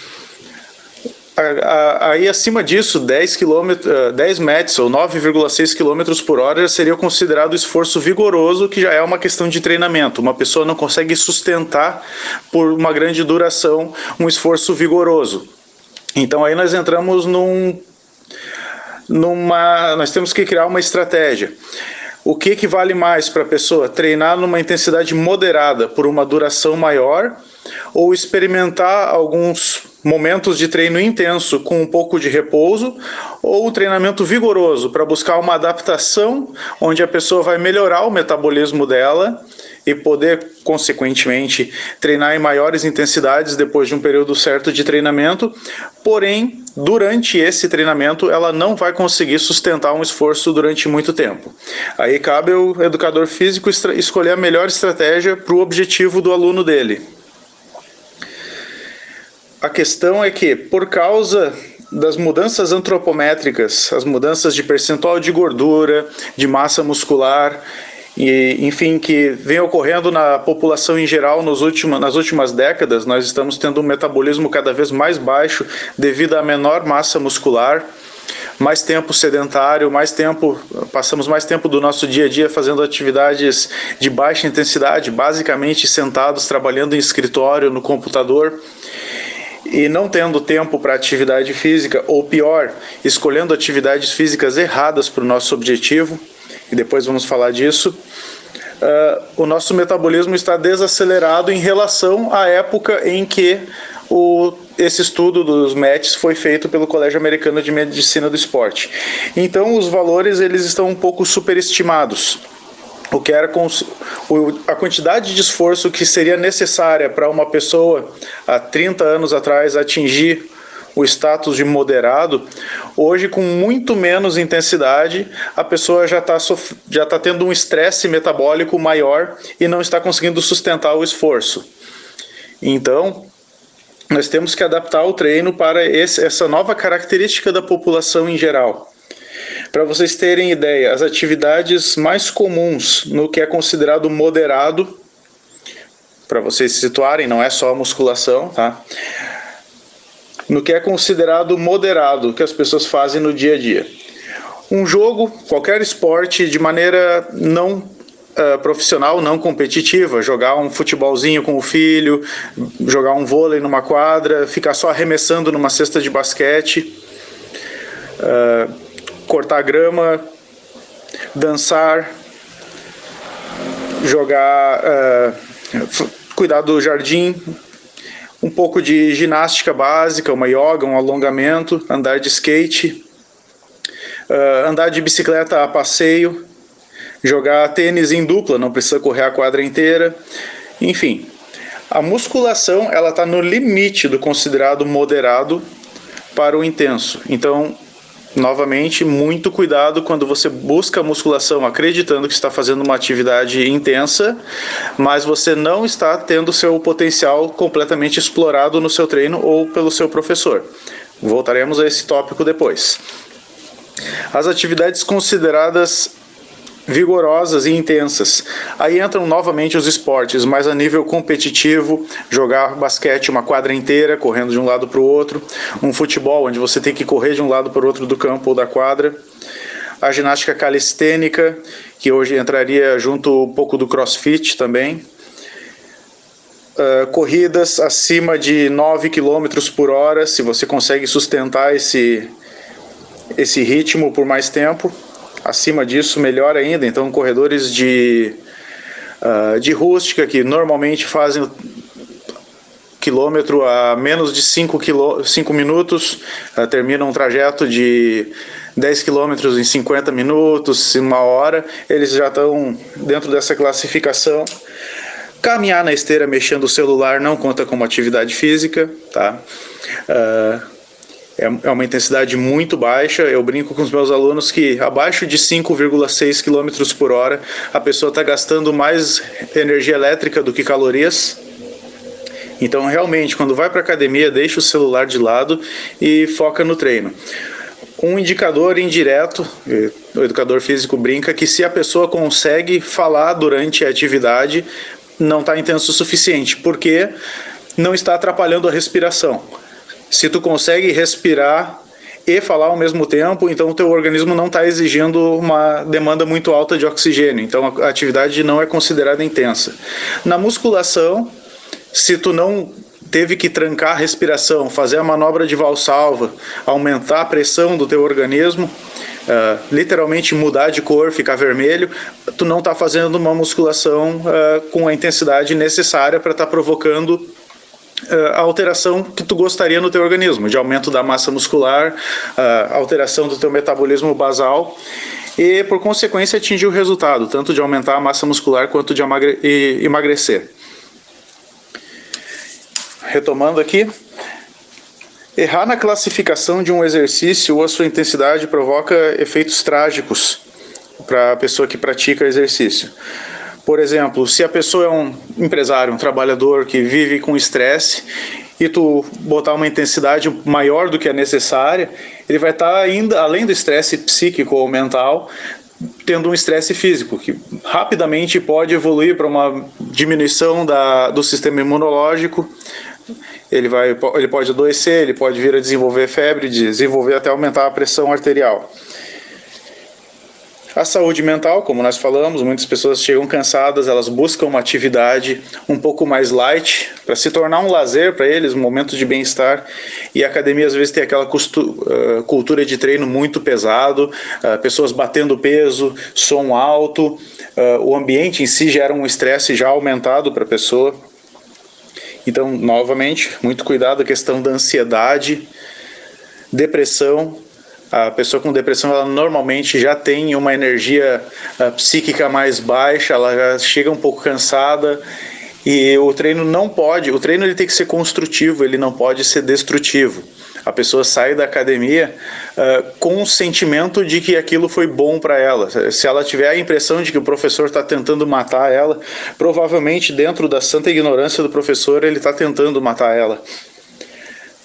Aí 2.01 2.29
acima 2.29 2.65
disso, 2.65 2.99
10, 2.99 3.37
km, 3.37 3.71
10 4.13 4.39
metros 4.41 4.79
ou 4.81 4.91
9,6 4.91 5.77
km 5.77 6.25
por 6.25 6.41
hora 6.41 6.67
seria 6.69 6.97
considerado 6.97 7.55
esforço 7.55 8.01
vigoroso, 8.01 8.69
que 8.69 8.81
já 8.81 8.93
é 8.93 9.01
uma 9.01 9.19
questão 9.19 9.49
de 9.49 9.61
treinamento. 9.61 10.21
Uma 10.21 10.35
pessoa 10.35 10.65
não 10.65 10.75
consegue 10.75 11.15
sustentar 11.15 12.05
por 12.51 12.73
uma 12.73 12.93
grande 12.93 13.23
duração 13.23 13.95
um 14.19 14.27
esforço 14.29 14.75
vigoroso. 14.75 15.49
Então 16.17 16.45
aí 16.45 16.57
nós 16.57 16.75
entramos 16.75 17.25
num, 17.25 17.81
numa. 19.09 19.95
Nós 19.95 20.11
temos 20.11 20.33
que 20.33 20.45
criar 20.45 20.67
uma 20.67 20.81
estratégia. 20.81 21.53
O 22.25 22.35
que, 22.35 22.57
que 22.57 22.67
vale 22.67 22.95
mais 22.95 23.29
para 23.29 23.43
a 23.43 23.47
pessoa? 23.47 23.89
Treinar 23.89 24.37
numa 24.37 24.59
intensidade 24.59 25.15
moderada 25.15 25.87
por 25.87 26.05
uma 26.05 26.27
duração 26.27 26.77
maior 26.77 27.37
ou 27.95 28.13
experimentar 28.13 29.09
alguns 29.09 29.85
momentos 30.09 30.57
de 30.57 30.69
treino 30.69 30.99
intenso 30.99 31.61
com 31.61 31.83
um 31.83 31.87
pouco 31.87 32.19
de 32.19 32.31
repouso 32.31 32.97
ou 33.43 33.71
treinamento 33.71 34.25
vigoroso 34.25 34.89
para 34.89 35.05
buscar 35.05 35.39
uma 35.39 35.55
adaptação 35.55 36.55
onde 36.81 37.03
a 37.03 37.07
pessoa 37.07 37.43
vai 37.43 37.59
melhorar 37.59 38.07
o 38.07 38.11
metabolismo 38.11 38.87
dela 38.87 39.45
e 39.87 39.95
poder, 39.95 40.47
consequentemente, 40.65 41.73
treinar 42.01 42.35
em 42.35 42.39
maiores 42.39 42.85
intensidades 42.85 43.55
depois 43.55 43.89
de 43.89 43.95
um 43.95 44.01
período 44.01 44.35
certo 44.35 44.73
de 44.73 44.83
treinamento. 44.83 45.53
Porém, 46.03 46.63
durante 46.75 47.37
esse 47.39 47.69
treinamento, 47.69 48.31
ela 48.31 48.51
não 48.51 48.75
vai 48.75 48.93
conseguir 48.95 49.39
sustentar 49.39 49.93
um 49.93 50.03
esforço 50.03 50.53
durante 50.53 50.89
muito 50.89 51.13
tempo. 51.13 51.55
Aí 51.99 52.19
cabe 52.19 52.53
ao 52.53 52.83
educador 52.83 53.27
físico 53.27 53.69
escolher 53.71 54.31
a 54.31 54.37
melhor 54.37 54.69
estratégia 54.69 55.37
para 55.37 55.55
o 55.55 55.61
objetivo 55.61 56.23
do 56.23 56.33
aluno 56.33 56.65
dele. 56.65 57.18
A 59.61 59.69
questão 59.69 60.25
é 60.25 60.31
que, 60.31 60.55
por 60.55 60.87
causa 60.87 61.53
das 61.91 62.17
mudanças 62.17 62.71
antropométricas, 62.71 63.93
as 63.93 64.05
mudanças 64.05 64.55
de 64.55 64.63
percentual 64.63 65.19
de 65.19 65.33
gordura, 65.33 66.07
de 66.37 66.47
massa 66.47 66.85
muscular 66.85 67.61
e, 68.17 68.57
enfim, 68.61 69.01
que 69.01 69.31
vem 69.31 69.59
ocorrendo 69.59 70.13
na 70.13 70.39
população 70.39 70.97
em 70.97 71.09
geral 71.09 71.43
nos 71.43 71.61
nas 71.99 72.15
últimas 72.15 72.53
décadas, 72.53 73.05
nós 73.05 73.25
estamos 73.25 73.59
tendo 73.59 73.81
um 73.81 73.83
metabolismo 73.83 74.49
cada 74.49 74.73
vez 74.73 74.93
mais 74.93 75.19
baixo 75.19 75.67
devido 75.97 76.35
à 76.35 76.43
menor 76.43 76.87
massa 76.87 77.19
muscular, 77.19 77.85
mais 78.61 78.83
tempo 78.83 79.13
sedentário, 79.13 79.91
mais 79.91 80.13
tempo, 80.13 80.57
passamos 80.93 81.27
mais 81.27 81.45
tempo 81.45 81.69
do 81.69 81.81
nosso 81.81 82.07
dia 82.07 82.27
a 82.27 82.29
dia 82.29 82.49
fazendo 82.49 82.81
atividades 82.81 83.71
de 83.99 84.09
baixa 84.09 84.47
intensidade, 84.47 85.11
basicamente 85.11 85.89
sentados 85.89 86.47
trabalhando 86.47 86.95
em 86.95 86.99
escritório, 86.99 87.71
no 87.71 87.83
computador 87.83 88.61
e 89.71 89.89
não 89.89 90.09
tendo 90.09 90.41
tempo 90.41 90.79
para 90.79 90.95
atividade 90.95 91.53
física, 91.53 92.05
ou 92.07 92.25
pior, 92.25 92.73
escolhendo 93.05 93.53
atividades 93.53 94.13
físicas 94.13 94.57
erradas 94.57 95.09
para 95.09 95.23
o 95.23 95.27
nosso 95.27 95.55
objetivo 95.55 96.19
e 96.71 96.77
depois 96.77 97.07
vamos 97.07 97.25
falar 97.25 97.51
disso. 97.51 97.97
Uh, 98.81 99.43
o 99.43 99.47
nosso 99.47 99.75
metabolismo 99.75 100.35
está 100.35 100.57
desacelerado 100.57 101.51
em 101.51 101.59
relação 101.59 102.33
à 102.33 102.47
época 102.47 103.09
em 103.09 103.25
que 103.25 103.59
o, 104.09 104.53
esse 104.79 105.03
estudo 105.03 105.43
dos 105.43 105.75
METs 105.75 106.15
foi 106.15 106.35
feito 106.35 106.69
pelo 106.69 106.87
Colégio 106.87 107.19
Americano 107.19 107.61
de 107.61 107.73
Medicina 107.73 108.31
do 108.31 108.37
Esporte. 108.37 108.89
Então, 109.37 109.77
os 109.77 109.89
valores 109.89 110.41
eles 110.41 110.65
estão 110.65 110.89
um 110.89 110.95
pouco 110.95 111.27
superestimados. 111.27 112.39
O 113.11 113.21
que 113.21 113.33
era 113.33 113.49
com, 113.49 113.67
o, 114.29 114.61
a 114.67 114.75
quantidade 114.75 115.35
de 115.35 115.41
esforço 115.41 115.91
que 115.91 116.05
seria 116.05 116.37
necessária 116.37 117.09
para 117.09 117.29
uma 117.31 117.47
pessoa 117.47 118.13
há 118.47 118.59
30 118.59 119.05
anos 119.05 119.33
atrás 119.33 119.77
atingir 119.77 120.51
o 120.95 121.05
status 121.05 121.57
de 121.57 121.65
moderado, 121.65 122.47
hoje 122.97 123.29
com 123.29 123.41
muito 123.41 123.95
menos 123.95 124.37
intensidade, 124.37 125.29
a 125.57 125.63
pessoa 125.63 126.09
já 126.09 126.19
está 126.19 126.37
já 126.91 127.07
tá 127.07 127.19
tendo 127.21 127.47
um 127.47 127.53
estresse 127.53 128.09
metabólico 128.09 128.77
maior 128.79 129.37
e 129.61 129.69
não 129.69 129.81
está 129.81 130.01
conseguindo 130.01 130.43
sustentar 130.43 130.95
o 130.95 131.05
esforço. 131.05 131.65
Então, 132.61 133.27
nós 134.11 134.29
temos 134.29 134.55
que 134.55 134.65
adaptar 134.65 135.05
o 135.05 135.13
treino 135.13 135.53
para 135.53 135.87
esse, 135.87 136.25
essa 136.25 136.49
nova 136.49 136.75
característica 136.75 137.53
da 137.53 137.63
população 137.63 138.29
em 138.29 138.37
geral. 138.37 138.88
Para 139.73 139.85
vocês 139.85 140.17
terem 140.17 140.51
ideia, 140.51 140.93
as 140.93 141.03
atividades 141.03 141.97
mais 141.97 142.31
comuns 142.31 143.05
no 143.07 143.29
que 143.29 143.41
é 143.41 143.47
considerado 143.47 144.09
moderado, 144.09 144.99
para 146.27 146.41
vocês 146.41 146.73
se 146.73 146.81
situarem, 146.81 147.27
não 147.27 147.43
é 147.43 147.51
só 147.51 147.71
a 147.71 147.75
musculação, 147.75 148.49
tá? 148.49 148.83
no 150.49 150.63
que 150.63 150.73
é 150.73 150.81
considerado 150.81 151.59
moderado 151.59 152.33
que 152.33 152.43
as 152.43 152.53
pessoas 152.53 152.87
fazem 152.87 153.21
no 153.21 153.33
dia 153.33 153.55
a 153.55 153.59
dia. 153.59 153.87
Um 154.71 154.87
jogo, 154.87 155.31
qualquer 155.49 155.81
esporte, 155.81 156.49
de 156.49 156.59
maneira 156.59 157.29
não 157.33 157.79
uh, 157.79 158.59
profissional, 158.63 159.21
não 159.21 159.39
competitiva, 159.39 160.23
jogar 160.23 160.57
um 160.57 160.71
futebolzinho 160.71 161.43
com 161.43 161.57
o 161.57 161.63
filho, 161.63 162.23
jogar 162.87 163.15
um 163.15 163.25
vôlei 163.25 163.61
numa 163.61 163.83
quadra, 163.83 164.47
ficar 164.47 164.75
só 164.75 164.91
arremessando 164.91 165.53
numa 165.53 165.71
cesta 165.71 166.01
de 166.01 166.09
basquete. 166.09 166.95
Uh, 168.19 168.88
cortar 169.29 169.63
grama, 169.63 170.21
dançar, 171.35 172.11
jogar, 174.03 174.81
uh, 174.81 176.09
cuidar 176.35 176.63
do 176.63 176.81
jardim, 176.81 177.35
um 178.43 178.51
pouco 178.51 178.81
de 178.81 179.15
ginástica 179.15 179.73
básica, 179.73 180.33
uma 180.33 180.49
yoga, 180.49 180.87
um 180.87 180.97
alongamento, 180.97 181.85
andar 181.91 182.19
de 182.19 182.29
skate, 182.29 183.05
uh, 184.31 184.67
andar 184.67 184.89
de 184.89 185.03
bicicleta 185.03 185.63
a 185.63 185.69
passeio, 185.69 186.47
jogar 187.23 187.69
tênis 187.75 188.13
em 188.13 188.25
dupla, 188.25 188.59
não 188.59 188.73
precisa 188.73 188.99
correr 188.99 189.23
a 189.23 189.31
quadra 189.31 189.63
inteira, 189.63 190.17
enfim. 190.81 191.29
A 191.91 192.01
musculação 192.01 192.91
ela 192.93 193.11
está 193.11 193.27
no 193.27 193.41
limite 193.41 194.09
do 194.09 194.19
considerado 194.19 194.87
moderado 194.87 195.63
para 196.35 196.57
o 196.57 196.63
intenso. 196.63 197.21
Então, 197.29 197.77
novamente, 198.37 199.05
muito 199.05 199.51
cuidado 199.51 200.03
quando 200.03 200.27
você 200.27 200.49
busca 200.49 201.03
musculação 201.03 201.65
acreditando 201.65 202.29
que 202.29 202.35
está 202.35 202.51
fazendo 202.51 202.83
uma 202.83 202.95
atividade 202.95 203.69
intensa, 203.69 204.37
mas 204.97 205.25
você 205.25 205.55
não 205.55 205.85
está 205.85 206.17
tendo 206.19 206.53
seu 206.53 206.79
potencial 206.81 207.49
completamente 207.51 208.19
explorado 208.19 208.81
no 208.81 208.91
seu 208.91 209.07
treino 209.07 209.45
ou 209.45 209.67
pelo 209.67 209.91
seu 209.91 210.09
professor. 210.09 210.65
Voltaremos 211.21 211.81
a 211.81 211.87
esse 211.87 212.07
tópico 212.07 212.45
depois. 212.45 212.99
As 214.33 214.47
atividades 214.47 215.03
consideradas 215.03 216.17
vigorosas 216.89 217.67
e 217.67 217.73
intensas. 217.73 218.43
Aí 218.79 218.99
entram 218.99 219.27
novamente 219.27 219.77
os 219.77 219.87
esportes, 219.87 220.45
mas 220.47 220.67
a 220.67 220.75
nível 220.75 221.05
competitivo, 221.05 222.07
jogar 222.31 222.75
basquete 222.75 223.31
uma 223.31 223.43
quadra 223.43 223.75
inteira, 223.75 224.17
correndo 224.17 224.51
de 224.51 224.59
um 224.59 224.65
lado 224.65 224.89
para 224.89 224.99
o 224.99 225.05
outro, 225.05 225.43
um 225.83 225.93
futebol 225.93 226.47
onde 226.47 226.59
você 226.59 226.81
tem 226.81 226.95
que 226.95 227.05
correr 227.05 227.35
de 227.35 227.43
um 227.43 227.49
lado 227.49 227.69
para 227.69 227.85
o 227.85 227.87
outro 227.87 228.07
do 228.07 228.17
campo 228.17 228.51
ou 228.51 228.57
da 228.57 228.67
quadra. 228.67 229.15
A 230.01 230.11
ginástica 230.11 230.55
calistênica, 230.55 231.59
que 231.99 232.11
hoje 232.11 232.39
entraria 232.39 232.99
junto 232.99 233.45
um 233.45 233.53
pouco 233.53 233.77
do 233.77 233.87
crossfit 233.87 234.57
também. 234.57 235.05
Uh, 236.79 237.09
corridas 237.09 237.81
acima 237.81 238.39
de 238.39 238.71
9 238.71 239.11
km 239.11 239.49
por 239.75 239.91
hora, 239.91 240.27
se 240.27 240.41
você 240.41 240.65
consegue 240.65 241.09
sustentar 241.09 241.75
esse, 241.75 242.31
esse 243.37 243.63
ritmo 243.65 244.13
por 244.13 244.25
mais 244.25 244.49
tempo 244.49 244.91
acima 245.45 245.85
disso, 245.85 246.21
melhor 246.21 246.57
ainda. 246.57 246.87
Então, 246.87 247.11
corredores 247.11 247.73
de, 247.73 248.35
uh, 249.23 249.61
de 249.61 249.73
rústica 249.73 250.27
que 250.27 250.43
normalmente 250.43 251.07
fazem 251.07 251.51
quilômetro 253.01 253.65
a 253.65 253.97
menos 253.97 254.33
de 254.33 254.43
5 254.43 255.53
minutos, 255.53 256.21
uh, 256.57 256.67
terminam 256.67 257.09
um 257.09 257.13
trajeto 257.13 257.67
de 257.67 258.33
10 258.77 259.03
quilômetros 259.03 259.59
em 259.59 259.65
50 259.65 260.13
minutos, 260.13 260.95
uma 260.95 261.21
hora, 261.21 261.65
eles 261.89 262.13
já 262.13 262.29
estão 262.29 262.79
dentro 262.97 263.31
dessa 263.31 263.55
classificação. 263.55 264.45
Caminhar 265.41 265.85
na 265.85 265.93
esteira 265.93 266.27
mexendo 266.27 266.65
o 266.65 266.69
celular 266.69 267.21
não 267.21 267.37
conta 267.37 267.65
como 267.65 267.85
atividade 267.85 268.35
física, 268.35 268.91
tá? 269.13 269.39
Uh, 270.09 270.78
é, 271.39 271.45
é 271.45 271.71
uma 271.71 271.85
intensidade 271.85 272.37
muito 272.37 272.77
baixa. 272.77 273.23
Eu 273.23 273.43
brinco 273.43 273.75
com 273.75 273.83
os 273.83 273.91
meus 273.91 274.11
alunos 274.11 274.51
que 274.51 274.79
abaixo 274.81 275.25
de 275.25 275.39
5,6 275.39 276.43
km 276.43 276.95
por 276.99 277.13
hora 277.13 277.41
a 277.73 277.81
pessoa 277.81 278.11
está 278.11 278.23
gastando 278.23 278.73
mais 278.73 279.23
energia 279.55 279.95
elétrica 279.95 280.43
do 280.43 280.53
que 280.53 280.65
calorias. 280.65 281.39
Então, 282.61 282.87
realmente, 282.87 283.37
quando 283.37 283.55
vai 283.55 283.71
para 283.71 283.81
academia, 283.81 284.33
deixa 284.33 284.59
o 284.59 284.63
celular 284.63 285.07
de 285.07 285.17
lado 285.17 285.61
e 286.01 286.27
foca 286.27 286.65
no 286.65 286.75
treino. 286.75 287.15
Um 288.03 288.19
indicador 288.19 288.79
indireto, 288.79 289.47
o 290.15 290.25
educador 290.25 290.61
físico 290.61 290.97
brinca 290.97 291.33
que 291.33 291.47
se 291.47 291.63
a 291.63 291.71
pessoa 291.71 292.09
consegue 292.09 292.81
falar 292.81 293.35
durante 293.35 293.85
a 293.85 293.89
atividade, 293.89 294.65
não 295.21 295.41
está 295.41 295.57
intenso 295.57 295.93
o 295.93 295.95
suficiente, 295.95 296.57
porque 296.57 297.09
não 297.77 297.95
está 297.95 298.15
atrapalhando 298.15 298.69
a 298.69 298.73
respiração 298.73 299.41
se 300.11 300.29
tu 300.29 300.41
consegue 300.41 300.91
respirar 300.93 301.83
e 302.27 302.41
falar 302.41 302.67
ao 302.67 302.77
mesmo 302.77 303.07
tempo, 303.07 303.49
então 303.49 303.71
o 303.71 303.75
teu 303.75 303.91
organismo 303.91 304.35
não 304.35 304.47
está 304.47 304.67
exigindo 304.67 305.37
uma 305.37 305.83
demanda 305.85 306.27
muito 306.27 306.53
alta 306.53 306.77
de 306.77 306.85
oxigênio, 306.85 307.43
então 307.43 307.75
a 307.83 307.89
atividade 307.89 308.43
não 308.45 308.61
é 308.61 308.67
considerada 308.67 309.25
intensa. 309.25 309.75
Na 310.25 310.37
musculação, 310.37 311.31
se 311.93 312.19
tu 312.19 312.33
não 312.33 312.71
teve 313.11 313.37
que 313.37 313.49
trancar 313.49 313.93
a 313.93 313.95
respiração, 313.95 314.69
fazer 314.69 314.99
a 314.99 315.03
manobra 315.03 315.47
de 315.47 315.57
valsalva, 315.57 316.31
aumentar 316.67 317.23
a 317.23 317.25
pressão 317.25 317.79
do 317.79 317.87
teu 317.87 318.03
organismo, 318.03 318.67
uh, 318.67 319.59
literalmente 319.73 320.35
mudar 320.35 320.69
de 320.69 320.83
cor, 320.83 321.11
ficar 321.11 321.37
vermelho, 321.37 321.91
tu 322.37 322.45
não 322.45 322.59
está 322.59 322.75
fazendo 322.75 323.15
uma 323.15 323.35
musculação 323.35 324.17
uh, 324.17 324.61
com 324.71 324.87
a 324.87 324.93
intensidade 324.93 325.55
necessária 325.55 326.21
para 326.21 326.33
estar 326.33 326.45
tá 326.45 326.51
provocando 326.51 327.27
a 328.33 328.41
alteração 328.41 329.03
que 329.03 329.23
tu 329.23 329.35
gostaria 329.35 329.81
no 329.81 329.91
teu 329.91 330.03
organismo, 330.03 330.49
de 330.49 330.57
aumento 330.57 330.91
da 330.91 331.03
massa 331.03 331.31
muscular, 331.31 331.95
a 332.37 332.75
alteração 332.77 333.29
do 333.29 333.37
teu 333.37 333.51
metabolismo 333.51 334.15
basal 334.15 334.77
e, 335.37 335.65
por 335.65 335.81
consequência, 335.81 336.37
atingir 336.37 336.67
o 336.67 336.71
resultado, 336.71 337.27
tanto 337.27 337.55
de 337.55 337.61
aumentar 337.61 337.97
a 337.97 338.01
massa 338.01 338.27
muscular 338.27 338.69
quanto 338.69 338.95
de 338.95 339.03
emagrecer. 339.83 340.51
Retomando 343.03 343.61
aqui, 343.61 343.89
errar 345.37 345.65
na 345.67 345.77
classificação 345.77 346.63
de 346.63 346.73
um 346.73 346.85
exercício 346.85 347.57
ou 347.57 347.65
a 347.65 347.69
sua 347.69 347.87
intensidade 347.87 348.47
provoca 348.47 348.95
efeitos 349.19 349.63
trágicos 349.63 350.41
para 351.07 351.33
a 351.33 351.37
pessoa 351.37 351.67
que 351.67 351.79
pratica 351.79 352.27
exercício. 352.27 352.91
Por 353.69 353.81
exemplo, 353.81 354.27
se 354.27 354.43
a 354.43 354.49
pessoa 354.49 354.87
é 354.87 354.89
um 354.89 355.15
empresário, 355.37 355.93
um 355.93 355.99
trabalhador 355.99 356.65
que 356.65 356.81
vive 356.81 357.21
com 357.21 357.37
estresse 357.37 358.03
e 358.59 358.67
tu 358.67 359.05
botar 359.21 359.53
uma 359.53 359.67
intensidade 359.67 360.35
maior 360.47 360.89
do 360.89 360.99
que 360.99 361.07
a 361.07 361.13
necessária, 361.13 361.91
ele 362.27 362.39
vai 362.39 362.53
estar 362.53 362.73
tá 362.73 362.79
ainda 362.79 363.21
além 363.21 363.45
do 363.45 363.53
estresse 363.53 363.99
psíquico 363.99 364.57
ou 364.57 364.67
mental, 364.69 365.29
tendo 366.07 366.31
um 366.31 366.33
estresse 366.33 366.73
físico 366.73 367.19
que 367.19 367.39
rapidamente 367.63 368.41
pode 368.41 368.73
evoluir 368.73 369.19
para 369.19 369.27
uma 369.27 369.63
diminuição 369.79 370.65
da, 370.65 371.11
do 371.11 371.23
sistema 371.23 371.61
imunológico. 371.61 372.49
Ele, 373.53 373.69
vai, 373.69 373.95
ele 374.15 374.29
pode 374.29 374.51
adoecer, 374.51 375.03
ele 375.03 375.13
pode 375.13 375.39
vir 375.39 375.55
a 375.55 375.61
desenvolver 375.61 376.09
febre, 376.09 376.49
desenvolver 376.49 377.17
até 377.17 377.29
aumentar 377.29 377.67
a 377.67 377.71
pressão 377.71 378.11
arterial. 378.11 378.73
A 380.77 380.85
saúde 380.85 381.23
mental, 381.23 381.63
como 381.63 381.83
nós 381.83 381.97
falamos, 381.97 382.43
muitas 382.43 382.67
pessoas 382.67 383.03
chegam 383.03 383.27
cansadas, 383.27 383.89
elas 383.89 384.09
buscam 384.09 384.47
uma 384.47 384.59
atividade 384.59 385.41
um 385.69 385.79
pouco 385.79 386.07
mais 386.07 386.31
light 386.31 386.93
para 387.07 387.17
se 387.17 387.31
tornar 387.31 387.61
um 387.61 387.71
lazer 387.71 388.15
para 388.15 388.29
eles, 388.29 388.53
um 388.53 388.59
momento 388.59 388.97
de 388.97 389.05
bem-estar. 389.05 389.67
E 390.15 390.23
a 390.23 390.29
academia 390.29 390.67
às 390.67 390.75
vezes 390.75 390.93
tem 390.93 391.03
aquela 391.03 391.25
uh, 391.25 392.23
cultura 392.25 392.67
de 392.67 392.77
treino 392.77 393.07
muito 393.07 393.41
pesado, 393.41 394.13
uh, 394.45 394.61
pessoas 394.61 394.93
batendo 394.93 395.39
peso, 395.39 395.95
som 396.15 396.55
alto, 396.55 397.15
uh, 397.15 397.81
o 397.81 397.97
ambiente 397.97 398.43
em 398.43 398.47
si 398.47 398.69
gera 398.69 398.93
um 398.93 399.07
estresse 399.07 399.55
já 399.55 399.69
aumentado 399.69 400.33
para 400.33 400.45
a 400.45 400.47
pessoa. 400.47 400.95
Então, 402.27 402.51
novamente, 402.51 403.31
muito 403.43 403.65
cuidado 403.65 404.03
a 404.03 404.05
questão 404.05 404.43
da 404.43 404.51
ansiedade, 404.51 405.49
depressão 406.53 407.48
a 407.91 408.11
pessoa 408.11 408.43
com 408.43 408.53
depressão 408.53 408.91
ela 408.91 409.05
normalmente 409.05 409.79
já 409.79 409.95
tem 409.95 410.35
uma 410.35 410.53
energia 410.53 411.23
uh, 411.59 411.73
psíquica 411.73 412.29
mais 412.29 412.61
baixa, 412.61 413.15
ela 413.15 413.35
já 413.35 413.59
chega 413.59 413.91
um 413.91 413.97
pouco 413.97 414.23
cansada 414.23 415.01
e 415.65 415.97
o 415.99 416.13
treino 416.13 416.45
não 416.45 416.69
pode, 416.69 417.11
o 417.11 417.19
treino 417.19 417.45
ele 417.45 417.55
tem 417.55 417.67
que 417.67 417.73
ser 417.73 417.87
construtivo, 417.87 418.65
ele 418.65 418.79
não 418.79 418.93
pode 418.93 419.25
ser 419.25 419.43
destrutivo. 419.43 420.23
A 420.65 420.73
pessoa 420.73 421.03
sai 421.03 421.35
da 421.35 421.45
academia 421.45 422.15
uh, 422.57 422.93
com 422.99 423.23
o 423.23 423.27
sentimento 423.27 424.05
de 424.05 424.21
que 424.21 424.37
aquilo 424.37 424.69
foi 424.69 424.87
bom 424.87 425.19
para 425.19 425.39
ela. 425.39 425.71
Se 425.91 426.07
ela 426.07 426.23
tiver 426.23 426.49
a 426.49 426.59
impressão 426.59 427.03
de 427.03 427.11
que 427.11 427.17
o 427.17 427.23
professor 427.23 427.67
está 427.67 427.83
tentando 427.83 428.27
matar 428.27 428.71
ela, 428.71 429.01
provavelmente 429.39 430.13
dentro 430.13 430.47
da 430.47 430.61
santa 430.61 430.91
ignorância 430.91 431.43
do 431.43 431.49
professor 431.49 432.05
ele 432.05 432.19
está 432.19 432.33
tentando 432.33 432.83
matar 432.83 433.17
ela. 433.17 433.43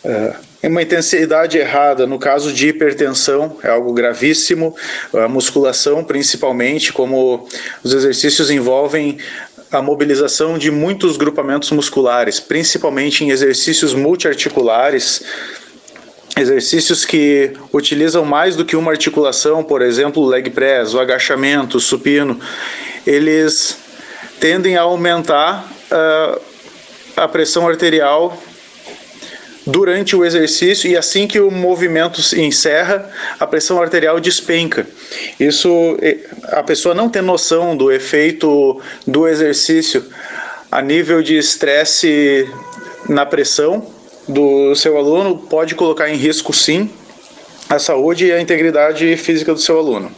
Uh, 0.04 0.53
uma 0.70 0.82
intensidade 0.82 1.58
errada 1.58 2.08
no 2.08 2.18
caso 2.18 2.54
de 2.54 2.70
hipertensão 2.70 3.58
é 3.62 3.70
algo 3.70 3.92
gravíssimo. 3.94 4.76
A 5.14 5.28
musculação, 5.28 6.04
principalmente, 6.04 6.94
como 6.94 7.48
os 7.84 7.94
exercícios 7.94 8.50
envolvem 8.50 9.18
a 9.70 9.82
mobilização 9.82 10.58
de 10.58 10.72
muitos 10.72 11.18
grupamentos 11.18 11.72
musculares, 11.72 12.40
principalmente 12.40 13.26
em 13.26 13.32
exercícios 13.32 13.94
multiarticulares, 13.94 15.24
exercícios 16.38 17.04
que 17.04 17.52
utilizam 17.74 18.24
mais 18.24 18.56
do 18.56 18.64
que 18.64 18.76
uma 18.76 18.92
articulação, 18.92 19.64
por 19.64 19.82
exemplo, 19.82 20.24
o 20.24 20.28
leg 20.28 20.50
press, 20.50 20.94
o 20.94 21.00
agachamento, 21.00 21.78
o 21.78 21.82
supino, 21.82 22.40
eles 23.06 23.78
tendem 24.40 24.78
a 24.78 24.82
aumentar 24.82 25.68
uh, 25.92 26.42
a 27.18 27.28
pressão 27.28 27.68
arterial 27.68 28.38
durante 29.66 30.16
o 30.16 30.26
exercício 30.26 30.90
e 30.90 30.98
assim 30.98 31.28
que 31.28 31.40
o 31.40 31.50
movimento 31.50 32.22
se 32.22 32.42
encerra, 32.42 33.10
a 33.40 33.48
pressão 33.48 33.82
arterial 33.82 34.20
despenca. 34.20 34.86
Isso 35.40 35.98
a 36.50 36.64
pessoa 36.64 36.94
não 36.94 37.10
tem 37.10 37.22
noção 37.22 37.76
do 37.76 37.92
efeito 37.92 38.82
do 39.08 39.28
exercício 39.28 40.06
a 40.74 40.82
nível 40.82 41.22
de 41.22 41.38
estresse 41.38 42.50
na 43.08 43.26
pressão 43.26 43.86
do 44.28 44.74
seu 44.76 44.98
aluno 44.98 45.38
pode 45.38 45.76
colocar 45.76 46.10
em 46.10 46.16
risco 46.16 46.52
sim 46.52 46.90
a 47.70 47.78
saúde 47.78 48.26
e 48.26 48.32
a 48.32 48.42
integridade 48.42 49.16
física 49.18 49.54
do 49.54 49.60
seu 49.60 49.78
aluno 49.78 50.12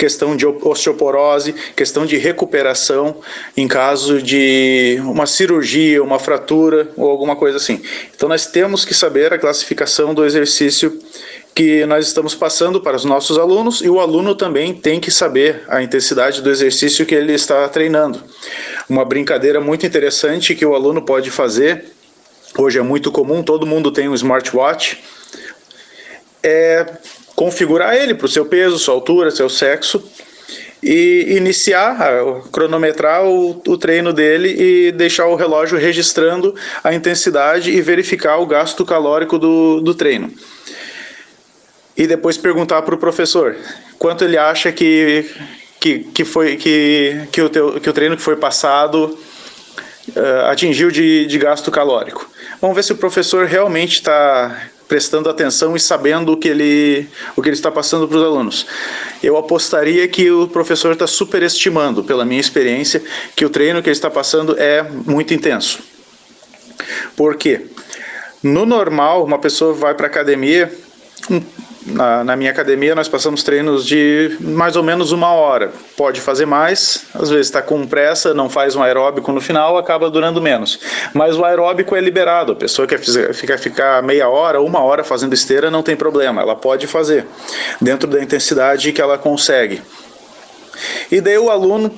questão 0.00 0.34
de 0.34 0.46
osteoporose, 0.46 1.54
questão 1.76 2.06
de 2.06 2.16
recuperação 2.16 3.20
em 3.54 3.68
caso 3.68 4.22
de 4.22 4.98
uma 5.02 5.26
cirurgia, 5.26 6.02
uma 6.02 6.18
fratura 6.18 6.88
ou 6.96 7.10
alguma 7.10 7.36
coisa 7.36 7.58
assim. 7.58 7.82
Então 8.16 8.26
nós 8.26 8.46
temos 8.46 8.82
que 8.82 8.94
saber 8.94 9.30
a 9.30 9.38
classificação 9.38 10.14
do 10.14 10.24
exercício 10.24 10.98
que 11.54 11.84
nós 11.84 12.06
estamos 12.06 12.34
passando 12.34 12.80
para 12.80 12.96
os 12.96 13.04
nossos 13.04 13.36
alunos 13.36 13.82
e 13.82 13.90
o 13.90 14.00
aluno 14.00 14.34
também 14.34 14.72
tem 14.72 14.98
que 14.98 15.10
saber 15.10 15.64
a 15.68 15.82
intensidade 15.82 16.40
do 16.40 16.50
exercício 16.50 17.04
que 17.04 17.14
ele 17.14 17.34
está 17.34 17.68
treinando. 17.68 18.22
Uma 18.88 19.04
brincadeira 19.04 19.60
muito 19.60 19.84
interessante 19.84 20.54
que 20.54 20.64
o 20.64 20.74
aluno 20.74 21.02
pode 21.02 21.30
fazer, 21.30 21.84
hoje 22.56 22.78
é 22.78 22.82
muito 22.82 23.12
comum, 23.12 23.42
todo 23.42 23.66
mundo 23.66 23.92
tem 23.92 24.08
um 24.08 24.14
smartwatch, 24.14 25.04
é 26.42 26.86
configurar 27.34 27.94
ele 27.94 28.14
para 28.14 28.26
o 28.26 28.28
seu 28.28 28.46
peso, 28.46 28.78
sua 28.78 28.94
altura, 28.94 29.30
seu 29.30 29.48
sexo 29.48 30.02
e 30.82 31.36
iniciar, 31.36 31.98
cronometrar 32.50 33.24
o, 33.24 33.60
o, 33.66 33.76
treino 33.76 34.12
dele 34.12 34.48
e 34.48 34.92
deixar 34.92 35.26
o 35.26 35.34
relógio 35.34 35.78
registrando 35.78 36.54
a 36.82 36.94
intensidade 36.94 37.70
e 37.70 37.82
verificar 37.82 38.38
o 38.38 38.46
gasto 38.46 38.84
calórico 38.84 39.38
do, 39.38 39.80
do 39.80 39.94
treino. 39.94 40.32
E 41.96 42.06
depois 42.06 42.38
perguntar 42.38 42.80
para 42.82 42.94
o 42.94 42.98
professor 42.98 43.56
quanto 43.98 44.24
ele 44.24 44.38
acha 44.38 44.72
que, 44.72 45.30
que, 45.78 45.98
que, 45.98 46.24
foi, 46.24 46.56
que, 46.56 47.28
que, 47.30 47.42
o, 47.42 47.50
teu, 47.50 47.78
que 47.78 47.90
o 47.90 47.92
treino 47.92 48.16
que 48.16 48.22
foi 48.22 48.36
passado 48.36 49.18
uh, 50.16 50.46
atingiu 50.50 50.90
de, 50.90 51.26
de 51.26 51.38
gasto 51.38 51.70
calórico. 51.70 52.30
Vamos 52.58 52.74
ver 52.74 52.84
se 52.84 52.92
o 52.92 52.96
professor 52.96 53.44
realmente 53.44 53.96
está 53.96 54.62
prestando 54.90 55.30
atenção 55.30 55.76
e 55.76 55.80
sabendo 55.80 56.32
o 56.32 56.36
que 56.36 56.48
ele, 56.48 57.08
o 57.36 57.40
que 57.40 57.48
ele 57.48 57.54
está 57.54 57.70
passando 57.70 58.08
para 58.08 58.16
os 58.16 58.24
alunos. 58.24 58.66
Eu 59.22 59.36
apostaria 59.36 60.08
que 60.08 60.28
o 60.32 60.48
professor 60.48 60.92
está 60.92 61.06
superestimando, 61.06 62.02
pela 62.02 62.24
minha 62.24 62.40
experiência, 62.40 63.00
que 63.36 63.44
o 63.44 63.48
treino 63.48 63.80
que 63.84 63.88
ele 63.88 63.94
está 63.94 64.10
passando 64.10 64.58
é 64.58 64.82
muito 64.82 65.32
intenso. 65.32 65.78
Por 67.16 67.36
quê? 67.36 67.66
No 68.42 68.66
normal, 68.66 69.24
uma 69.24 69.38
pessoa 69.38 69.72
vai 69.72 69.94
para 69.94 70.06
a 70.06 70.10
academia, 70.10 70.76
na, 71.86 72.22
na, 72.22 72.36
minha 72.36 72.50
academia 72.50 72.94
nós 72.94 73.08
passamos 73.08 73.42
treinos 73.42 73.86
de 73.86 74.36
mais 74.40 74.76
ou 74.76 74.82
menos 74.82 75.12
uma 75.12 75.28
hora. 75.32 75.72
Pode 75.96 76.20
fazer 76.20 76.46
mais, 76.46 77.06
às 77.14 77.30
vezes 77.30 77.46
está 77.46 77.62
com 77.62 77.86
pressa, 77.86 78.34
não 78.34 78.50
faz 78.50 78.76
um 78.76 78.82
aeróbico 78.82 79.32
no 79.32 79.40
final, 79.40 79.78
acaba 79.78 80.10
durando 80.10 80.42
menos. 80.42 80.78
Mas 81.14 81.36
o 81.36 81.44
aeróbico 81.44 81.96
é 81.96 82.00
liberado, 82.00 82.52
a 82.52 82.56
pessoa 82.56 82.86
quer 82.86 82.98
ficar, 82.98 83.58
ficar 83.58 84.02
meia 84.02 84.28
hora, 84.28 84.60
uma 84.60 84.80
hora 84.80 85.02
fazendo 85.02 85.32
esteira, 85.32 85.70
não 85.70 85.82
tem 85.82 85.96
problema, 85.96 86.42
ela 86.42 86.54
pode 86.54 86.86
fazer, 86.86 87.26
dentro 87.80 88.08
da 88.08 88.22
intensidade 88.22 88.92
que 88.92 89.00
ela 89.00 89.16
consegue. 89.16 89.80
E 91.10 91.20
daí 91.20 91.38
o 91.38 91.50
aluno 91.50 91.90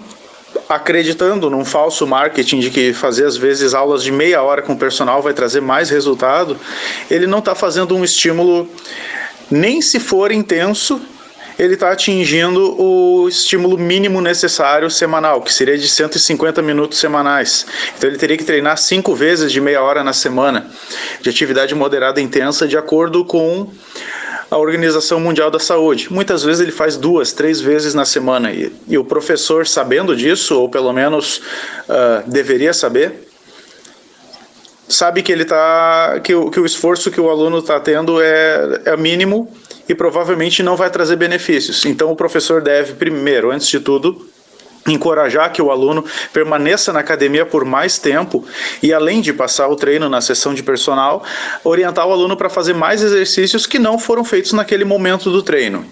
acreditando 0.68 1.50
num 1.50 1.64
falso 1.64 2.06
marketing 2.06 2.60
de 2.60 2.70
que 2.70 2.92
fazer 2.92 3.26
às 3.26 3.36
vezes 3.36 3.74
aulas 3.74 4.02
de 4.02 4.12
meia 4.12 4.42
hora 4.42 4.62
com 4.62 4.74
o 4.74 4.78
personal 4.78 5.22
vai 5.22 5.32
trazer 5.32 5.60
mais 5.60 5.90
resultado, 5.90 6.58
ele 7.10 7.26
não 7.26 7.38
está 7.38 7.54
fazendo 7.54 7.96
um 7.96 8.04
estímulo 8.04 8.68
nem 9.50 9.80
se 9.80 10.00
for 10.00 10.32
intenso, 10.32 11.00
ele 11.58 11.74
está 11.74 11.92
atingindo 11.92 12.80
o 12.80 13.28
estímulo 13.28 13.78
mínimo 13.78 14.20
necessário 14.20 14.90
semanal, 14.90 15.42
que 15.42 15.52
seria 15.52 15.76
de 15.76 15.88
150 15.88 16.62
minutos 16.62 16.98
semanais. 16.98 17.66
Então 17.96 18.08
ele 18.08 18.18
teria 18.18 18.36
que 18.36 18.44
treinar 18.44 18.78
cinco 18.78 19.14
vezes 19.14 19.52
de 19.52 19.60
meia 19.60 19.82
hora 19.82 20.02
na 20.02 20.12
semana, 20.12 20.66
de 21.20 21.30
atividade 21.30 21.74
moderada 21.74 22.20
e 22.20 22.24
intensa, 22.24 22.66
de 22.66 22.76
acordo 22.76 23.24
com 23.24 23.70
a 24.50 24.58
Organização 24.58 25.18
Mundial 25.18 25.50
da 25.50 25.58
Saúde. 25.58 26.12
Muitas 26.12 26.42
vezes 26.42 26.60
ele 26.60 26.72
faz 26.72 26.96
duas, 26.96 27.32
três 27.32 27.60
vezes 27.60 27.94
na 27.94 28.04
semana. 28.04 28.52
E, 28.52 28.72
e 28.86 28.98
o 28.98 29.04
professor, 29.04 29.66
sabendo 29.66 30.14
disso, 30.14 30.60
ou 30.60 30.68
pelo 30.68 30.92
menos 30.92 31.38
uh, 31.88 32.28
deveria 32.30 32.74
saber, 32.74 33.31
sabe 34.92 35.22
que 35.22 35.32
ele 35.32 35.44
tá 35.44 36.20
que 36.22 36.34
o, 36.34 36.50
que 36.50 36.60
o 36.60 36.66
esforço 36.66 37.10
que 37.10 37.20
o 37.20 37.30
aluno 37.30 37.58
está 37.58 37.80
tendo 37.80 38.20
é, 38.20 38.82
é 38.84 38.96
mínimo 38.96 39.50
e 39.88 39.94
provavelmente 39.94 40.62
não 40.62 40.76
vai 40.76 40.90
trazer 40.90 41.16
benefícios. 41.16 41.84
Então 41.84 42.10
o 42.10 42.16
professor 42.16 42.60
deve 42.60 42.92
primeiro, 42.94 43.50
antes 43.50 43.66
de 43.66 43.80
tudo, 43.80 44.28
encorajar 44.86 45.52
que 45.52 45.62
o 45.62 45.70
aluno 45.70 46.04
permaneça 46.32 46.92
na 46.92 47.00
academia 47.00 47.46
por 47.46 47.64
mais 47.64 47.98
tempo 47.98 48.44
e 48.82 48.92
além 48.92 49.20
de 49.20 49.32
passar 49.32 49.68
o 49.68 49.76
treino 49.76 50.08
na 50.08 50.20
sessão 50.20 50.52
de 50.52 50.62
personal, 50.62 51.24
orientar 51.64 52.06
o 52.06 52.12
aluno 52.12 52.36
para 52.36 52.50
fazer 52.50 52.74
mais 52.74 53.02
exercícios 53.02 53.66
que 53.66 53.78
não 53.78 53.98
foram 53.98 54.24
feitos 54.24 54.52
naquele 54.52 54.84
momento 54.84 55.30
do 55.30 55.42
treino. 55.42 55.86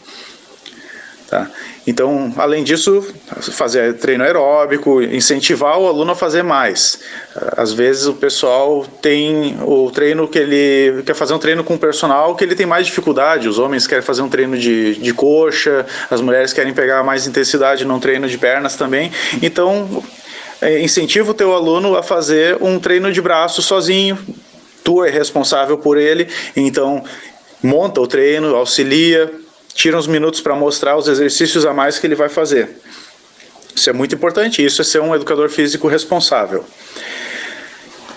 Tá? 1.31 1.49
Então, 1.87 2.35
além 2.37 2.65
disso, 2.65 3.07
fazer 3.53 3.95
treino 3.99 4.25
aeróbico, 4.25 5.01
incentivar 5.01 5.79
o 5.79 5.87
aluno 5.87 6.11
a 6.11 6.17
fazer 6.17 6.43
mais. 6.43 6.99
Às 7.57 7.73
vezes 7.73 8.07
o 8.07 8.15
pessoal 8.15 8.85
tem 9.01 9.57
o 9.63 9.93
treino 9.93 10.27
que 10.27 10.41
ele 10.41 11.05
quer 11.05 11.15
fazer 11.15 11.33
um 11.33 11.39
treino 11.39 11.63
com 11.63 11.75
o 11.75 11.79
personal 11.79 12.35
que 12.35 12.43
ele 12.43 12.57
tem 12.57 12.67
mais 12.67 12.85
dificuldade. 12.85 13.49
Os 13.49 13.61
homens 13.61 13.87
querem 13.87 14.03
fazer 14.03 14.23
um 14.23 14.29
treino 14.29 14.59
de, 14.59 14.97
de 14.97 15.15
coxa, 15.15 15.87
as 16.11 16.21
mulheres 16.21 16.53
querem 16.53 16.75
pegar 16.75 17.05
mais 17.05 17.29
intensidade 17.29 17.85
num 17.85 18.01
treino 18.01 18.29
de 18.29 18.37
pernas 18.37 18.75
também. 18.75 19.13
Então, 19.41 20.03
é, 20.61 20.81
incentiva 20.81 21.31
o 21.31 21.35
teu 21.35 21.55
aluno 21.55 21.97
a 21.97 22.03
fazer 22.03 22.59
um 22.61 22.81
treino 22.81 23.13
de 23.13 23.23
braço 23.23 23.63
sozinho. 23.63 24.19
Tu 24.83 25.05
é 25.05 25.11
responsável 25.11 25.79
por 25.79 25.97
ele, 25.97 26.27
então 26.57 27.05
monta 27.63 28.01
o 28.01 28.07
treino, 28.09 28.57
auxilia, 28.57 29.31
tira 29.75 29.97
uns 29.97 30.07
minutos 30.07 30.41
para 30.41 30.55
mostrar 30.55 30.97
os 30.97 31.09
exercícios 31.09 31.65
a 31.65 31.73
mais 31.73 31.99
que 31.99 32.07
ele 32.07 32.15
vai 32.15 32.29
fazer. 32.29 32.69
Isso 33.75 33.89
é 33.89 33.93
muito 33.93 34.15
importante, 34.15 34.65
isso 34.65 34.81
é 34.83 34.85
ser 34.85 35.01
um 35.01 35.15
educador 35.15 35.49
físico 35.49 35.89
responsável. 35.89 36.65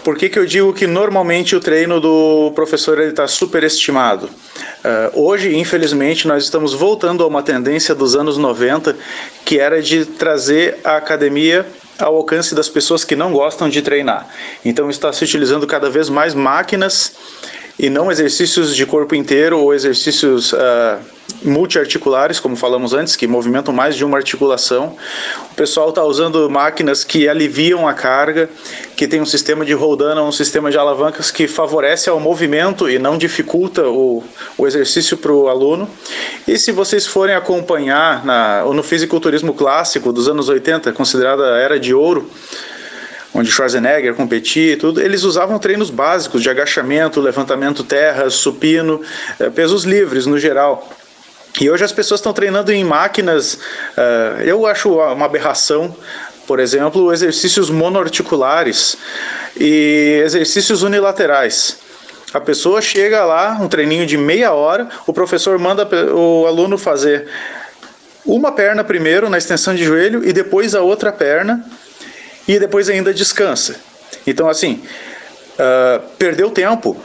Por 0.03 0.17
que, 0.17 0.27
que 0.27 0.37
eu 0.37 0.45
digo 0.45 0.73
que 0.73 0.85
normalmente 0.85 1.55
o 1.55 1.61
treino 1.61 2.01
do 2.01 2.51
professor 2.53 2.99
está 2.99 3.25
superestimado? 3.25 4.25
Uh, 4.25 5.21
hoje, 5.21 5.55
infelizmente, 5.55 6.27
nós 6.27 6.43
estamos 6.43 6.73
voltando 6.73 7.23
a 7.23 7.27
uma 7.27 7.41
tendência 7.41 7.95
dos 7.95 8.13
anos 8.13 8.37
90, 8.37 8.97
que 9.45 9.59
era 9.59 9.81
de 9.81 10.05
trazer 10.05 10.77
a 10.83 10.97
academia 10.97 11.65
ao 11.97 12.17
alcance 12.17 12.53
das 12.53 12.67
pessoas 12.67 13.05
que 13.05 13.15
não 13.15 13.31
gostam 13.31 13.69
de 13.69 13.81
treinar. 13.81 14.27
Então 14.65 14.89
está 14.89 15.13
se 15.13 15.23
utilizando 15.23 15.65
cada 15.65 15.89
vez 15.89 16.09
mais 16.09 16.33
máquinas 16.33 17.13
e 17.79 17.89
não 17.89 18.11
exercícios 18.11 18.75
de 18.75 18.85
corpo 18.85 19.15
inteiro 19.15 19.57
ou 19.57 19.73
exercícios 19.73 20.51
uh, 20.51 20.99
multiarticulares, 21.43 22.39
como 22.39 22.55
falamos 22.55 22.93
antes, 22.93 23.15
que 23.15 23.27
movimentam 23.27 23.73
mais 23.73 23.95
de 23.95 24.05
uma 24.05 24.17
articulação. 24.17 24.95
O 25.51 25.55
pessoal 25.55 25.89
está 25.89 26.03
usando 26.03 26.49
máquinas 26.49 27.03
que 27.03 27.27
aliviam 27.27 27.87
a 27.87 27.93
carga, 27.93 28.49
que 28.95 29.07
tem 29.07 29.21
um 29.21 29.25
sistema 29.25 29.65
de 29.65 29.73
roldana, 29.73 30.21
um 30.23 30.31
sistema 30.31 30.71
de 30.71 30.77
alavancas 30.77 31.31
que 31.31 31.47
favorece 31.47 32.09
ao 32.09 32.19
movimento 32.19 32.89
e 32.89 32.97
não 32.97 33.17
dificulta 33.17 33.87
o, 33.87 34.23
o 34.57 34.67
exercício 34.67 35.17
para 35.17 35.31
o 35.31 35.47
aluno. 35.47 35.89
E 36.47 36.57
se 36.57 36.71
vocês 36.71 37.05
forem 37.05 37.35
acompanhar 37.35 38.25
na, 38.25 38.63
no 38.63 38.83
fisiculturismo 38.83 39.53
clássico 39.53 40.11
dos 40.13 40.27
anos 40.27 40.49
80, 40.49 40.91
considerada 40.93 41.55
a 41.55 41.57
era 41.57 41.79
de 41.79 41.93
ouro, 41.93 42.29
onde 43.33 43.49
Schwarzenegger 43.49 44.13
competia 44.13 44.73
e 44.73 44.77
tudo, 44.77 45.01
eles 45.01 45.23
usavam 45.23 45.57
treinos 45.57 45.89
básicos 45.89 46.41
de 46.43 46.49
agachamento, 46.49 47.19
levantamento 47.19 47.83
terra, 47.83 48.29
supino, 48.29 49.01
eh, 49.39 49.49
pesos 49.49 49.83
livres 49.85 50.27
no 50.27 50.37
geral. 50.37 50.87
E 51.61 51.69
hoje 51.69 51.83
as 51.83 51.91
pessoas 51.91 52.19
estão 52.19 52.33
treinando 52.33 52.71
em 52.71 52.83
máquinas, 52.83 53.53
uh, 53.53 54.41
eu 54.43 54.65
acho 54.65 54.97
uma 54.97 55.25
aberração, 55.25 55.95
por 56.47 56.59
exemplo, 56.59 57.13
exercícios 57.13 57.69
monoarticulares 57.69 58.97
e 59.55 60.21
exercícios 60.25 60.81
unilaterais. 60.81 61.77
A 62.33 62.41
pessoa 62.41 62.81
chega 62.81 63.23
lá, 63.23 63.59
um 63.61 63.67
treininho 63.67 64.07
de 64.07 64.17
meia 64.17 64.51
hora, 64.51 64.89
o 65.05 65.13
professor 65.13 65.59
manda 65.59 65.87
o 66.15 66.47
aluno 66.47 66.77
fazer 66.77 67.27
uma 68.25 68.51
perna 68.51 68.83
primeiro 68.83 69.29
na 69.29 69.37
extensão 69.37 69.75
de 69.75 69.83
joelho 69.83 70.27
e 70.27 70.33
depois 70.33 70.73
a 70.73 70.81
outra 70.81 71.11
perna 71.11 71.63
e 72.47 72.57
depois 72.57 72.89
ainda 72.89 73.13
descansa. 73.13 73.75
Então, 74.25 74.49
assim, 74.49 74.81
uh, 75.53 76.01
perdeu 76.17 76.49
tempo 76.49 76.97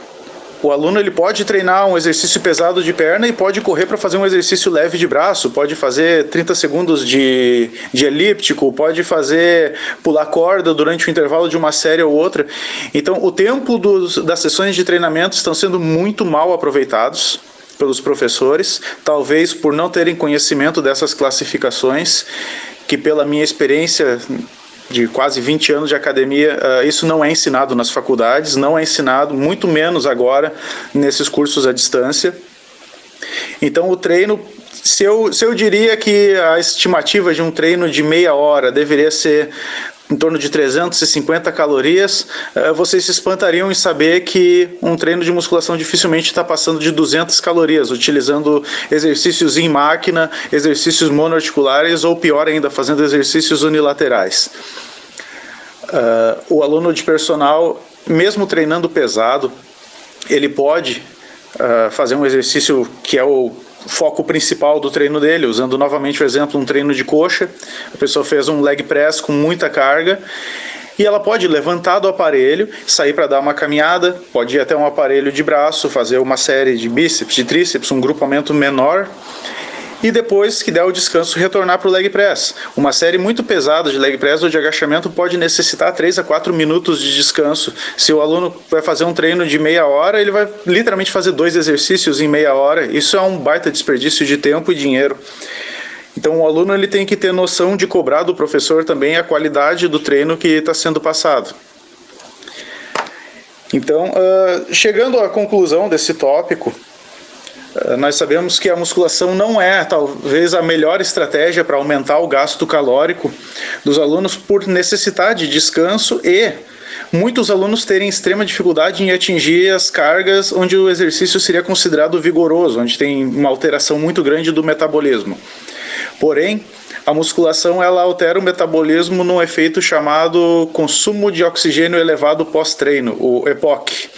o 0.61 0.71
aluno 0.71 0.99
ele 0.99 1.11
pode 1.11 1.45
treinar 1.45 1.87
um 1.87 1.97
exercício 1.97 2.41
pesado 2.41 2.83
de 2.83 2.91
perna 2.91 3.27
e 3.27 3.33
pode 3.33 3.61
correr 3.61 3.85
para 3.85 3.97
fazer 3.97 4.17
um 4.17 4.25
exercício 4.25 4.71
leve 4.71 4.97
de 4.97 5.07
braço, 5.07 5.49
pode 5.51 5.75
fazer 5.75 6.27
30 6.27 6.53
segundos 6.53 7.07
de, 7.07 7.69
de 7.93 8.05
elíptico, 8.05 8.71
pode 8.73 9.03
fazer 9.03 9.75
pular 10.03 10.25
corda 10.25 10.73
durante 10.73 11.07
o 11.07 11.11
intervalo 11.11 11.47
de 11.47 11.55
uma 11.55 11.71
série 11.71 12.03
ou 12.03 12.13
outra. 12.13 12.45
Então, 12.93 13.23
o 13.23 13.31
tempo 13.31 13.77
dos, 13.77 14.17
das 14.17 14.39
sessões 14.39 14.75
de 14.75 14.83
treinamento 14.83 15.35
estão 15.35 15.53
sendo 15.53 15.79
muito 15.79 16.25
mal 16.25 16.51
aproveitados 16.51 17.39
pelos 17.77 18.01
professores, 18.01 18.81
talvez 19.05 19.53
por 19.53 19.71
não 19.71 19.89
terem 19.89 20.13
conhecimento 20.13 20.81
dessas 20.81 21.13
classificações, 21.13 22.25
que 22.85 22.97
pela 22.97 23.23
minha 23.23 23.43
experiência 23.43 24.19
de 24.89 25.07
quase 25.07 25.39
20 25.39 25.73
anos 25.73 25.89
de 25.89 25.95
academia, 25.95 26.57
uh, 26.57 26.87
isso 26.87 27.05
não 27.05 27.23
é 27.23 27.31
ensinado 27.31 27.75
nas 27.75 27.89
faculdades, 27.89 28.55
não 28.55 28.77
é 28.77 28.83
ensinado, 28.83 29.33
muito 29.33 29.67
menos 29.67 30.05
agora 30.05 30.53
nesses 30.93 31.29
cursos 31.29 31.67
à 31.67 31.71
distância. 31.71 32.35
Então, 33.61 33.89
o 33.89 33.95
treino, 33.95 34.39
se 34.71 35.03
eu, 35.03 35.31
se 35.31 35.45
eu 35.45 35.53
diria 35.53 35.95
que 35.95 36.35
a 36.35 36.59
estimativa 36.59 37.33
de 37.33 37.41
um 37.41 37.51
treino 37.51 37.89
de 37.89 38.01
meia 38.01 38.33
hora 38.33 38.71
deveria 38.71 39.11
ser 39.11 39.49
em 40.09 40.15
torno 40.15 40.39
de 40.39 40.49
350 40.49 41.51
calorias, 41.51 42.25
uh, 42.55 42.73
vocês 42.73 43.05
se 43.05 43.11
espantariam 43.11 43.71
em 43.71 43.75
saber 43.75 44.21
que 44.21 44.69
um 44.81 44.95
treino 44.95 45.23
de 45.23 45.31
musculação 45.31 45.77
dificilmente 45.77 46.27
está 46.27 46.43
passando 46.43 46.79
de 46.79 46.91
200 46.91 47.39
calorias, 47.39 47.91
utilizando 47.91 48.63
exercícios 48.89 49.55
em 49.55 49.69
máquina, 49.69 50.31
exercícios 50.51 51.11
monoarticulares 51.11 52.03
ou 52.03 52.15
pior 52.15 52.47
ainda, 52.47 52.71
fazendo 52.71 53.03
exercícios 53.03 53.61
unilaterais. 53.61 54.49
Uh, 55.83 56.55
o 56.55 56.63
aluno 56.63 56.91
de 56.91 57.03
personal, 57.03 57.83
mesmo 58.07 58.47
treinando 58.47 58.89
pesado, 58.89 59.51
ele 60.27 60.49
pode 60.49 61.03
uh, 61.55 61.91
fazer 61.91 62.15
um 62.15 62.25
exercício 62.25 62.87
que 63.03 63.17
é 63.17 63.23
o 63.23 63.53
foco 63.87 64.23
principal 64.23 64.79
do 64.79 64.89
treino 64.89 65.19
dele, 65.19 65.45
usando 65.45 65.77
novamente 65.77 66.21
o 66.21 66.25
exemplo 66.25 66.59
um 66.59 66.65
treino 66.65 66.93
de 66.93 67.03
coxa. 67.03 67.49
A 67.93 67.97
pessoa 67.97 68.25
fez 68.25 68.49
um 68.49 68.61
leg 68.61 68.83
press 68.83 69.21
com 69.21 69.31
muita 69.31 69.69
carga 69.69 70.19
e 70.97 71.05
ela 71.05 71.19
pode 71.19 71.47
levantar 71.47 71.99
do 71.99 72.09
aparelho, 72.09 72.67
sair 72.85 73.13
para 73.13 73.25
dar 73.25 73.39
uma 73.39 73.53
caminhada, 73.53 74.21
pode 74.33 74.57
ir 74.57 74.59
até 74.59 74.75
um 74.75 74.85
aparelho 74.85 75.31
de 75.31 75.41
braço, 75.41 75.89
fazer 75.89 76.17
uma 76.17 76.35
série 76.35 76.75
de 76.75 76.89
bíceps, 76.89 77.35
de 77.35 77.45
tríceps, 77.45 77.89
um 77.91 78.01
grupamento 78.01 78.53
menor 78.53 79.07
e 80.01 80.11
depois 80.11 80.63
que 80.63 80.71
der 80.71 80.83
o 80.83 80.91
descanso 80.91 81.37
retornar 81.37 81.79
para 81.79 81.87
o 81.87 81.91
leg 81.91 82.09
press. 82.09 82.55
Uma 82.75 82.91
série 82.91 83.17
muito 83.17 83.43
pesada 83.43 83.91
de 83.91 83.97
leg 83.97 84.17
press 84.17 84.41
ou 84.43 84.49
de 84.49 84.57
agachamento 84.57 85.09
pode 85.09 85.37
necessitar 85.37 85.93
3 85.93 86.19
a 86.19 86.23
4 86.23 86.53
minutos 86.53 87.01
de 87.01 87.15
descanso. 87.15 87.73
Se 87.97 88.13
o 88.13 88.21
aluno 88.21 88.55
vai 88.69 88.81
fazer 88.81 89.03
um 89.03 89.13
treino 89.13 89.45
de 89.45 89.59
meia 89.59 89.85
hora, 89.85 90.21
ele 90.21 90.31
vai 90.31 90.47
literalmente 90.65 91.11
fazer 91.11 91.31
dois 91.31 91.55
exercícios 91.55 92.21
em 92.21 92.27
meia 92.27 92.53
hora. 92.53 92.85
Isso 92.85 93.17
é 93.17 93.21
um 93.21 93.37
baita 93.37 93.69
desperdício 93.69 94.25
de 94.25 94.37
tempo 94.37 94.71
e 94.71 94.75
dinheiro. 94.75 95.17
Então 96.17 96.39
o 96.39 96.45
aluno 96.45 96.73
ele 96.73 96.87
tem 96.87 97.05
que 97.05 97.15
ter 97.15 97.31
noção 97.31 97.77
de 97.77 97.87
cobrar 97.87 98.23
do 98.23 98.35
professor 98.35 98.83
também 98.83 99.17
a 99.17 99.23
qualidade 99.23 99.87
do 99.87 99.99
treino 99.99 100.37
que 100.37 100.47
está 100.47 100.73
sendo 100.73 100.99
passado. 100.99 101.53
Então, 103.73 104.09
uh, 104.09 104.73
chegando 104.73 105.19
à 105.19 105.29
conclusão 105.29 105.87
desse 105.87 106.15
tópico, 106.15 106.73
nós 107.97 108.15
sabemos 108.15 108.59
que 108.59 108.69
a 108.69 108.75
musculação 108.75 109.35
não 109.35 109.61
é 109.61 109.83
talvez 109.83 110.53
a 110.53 110.61
melhor 110.61 111.01
estratégia 111.01 111.63
para 111.63 111.77
aumentar 111.77 112.19
o 112.19 112.27
gasto 112.27 112.65
calórico 112.65 113.31
dos 113.83 113.97
alunos 113.97 114.35
por 114.35 114.67
necessidade 114.67 115.47
de 115.47 115.53
descanso 115.53 116.19
e 116.23 116.51
muitos 117.11 117.49
alunos 117.49 117.85
terem 117.85 118.09
extrema 118.09 118.45
dificuldade 118.45 119.03
em 119.03 119.11
atingir 119.11 119.69
as 119.69 119.89
cargas 119.89 120.51
onde 120.51 120.75
o 120.77 120.89
exercício 120.89 121.39
seria 121.39 121.63
considerado 121.63 122.19
vigoroso, 122.19 122.79
onde 122.79 122.97
tem 122.97 123.25
uma 123.25 123.49
alteração 123.49 123.99
muito 123.99 124.23
grande 124.23 124.51
do 124.51 124.63
metabolismo. 124.63 125.37
Porém, 126.19 126.63
a 127.05 127.13
musculação 127.13 127.81
ela 127.81 128.01
altera 128.01 128.37
o 128.37 128.41
metabolismo 128.41 129.23
num 129.23 129.41
efeito 129.41 129.81
chamado 129.81 130.69
consumo 130.73 131.31
de 131.31 131.43
oxigênio 131.43 131.97
elevado 131.97 132.45
pós-treino, 132.45 133.15
o 133.19 133.47
EPOC 133.47 134.09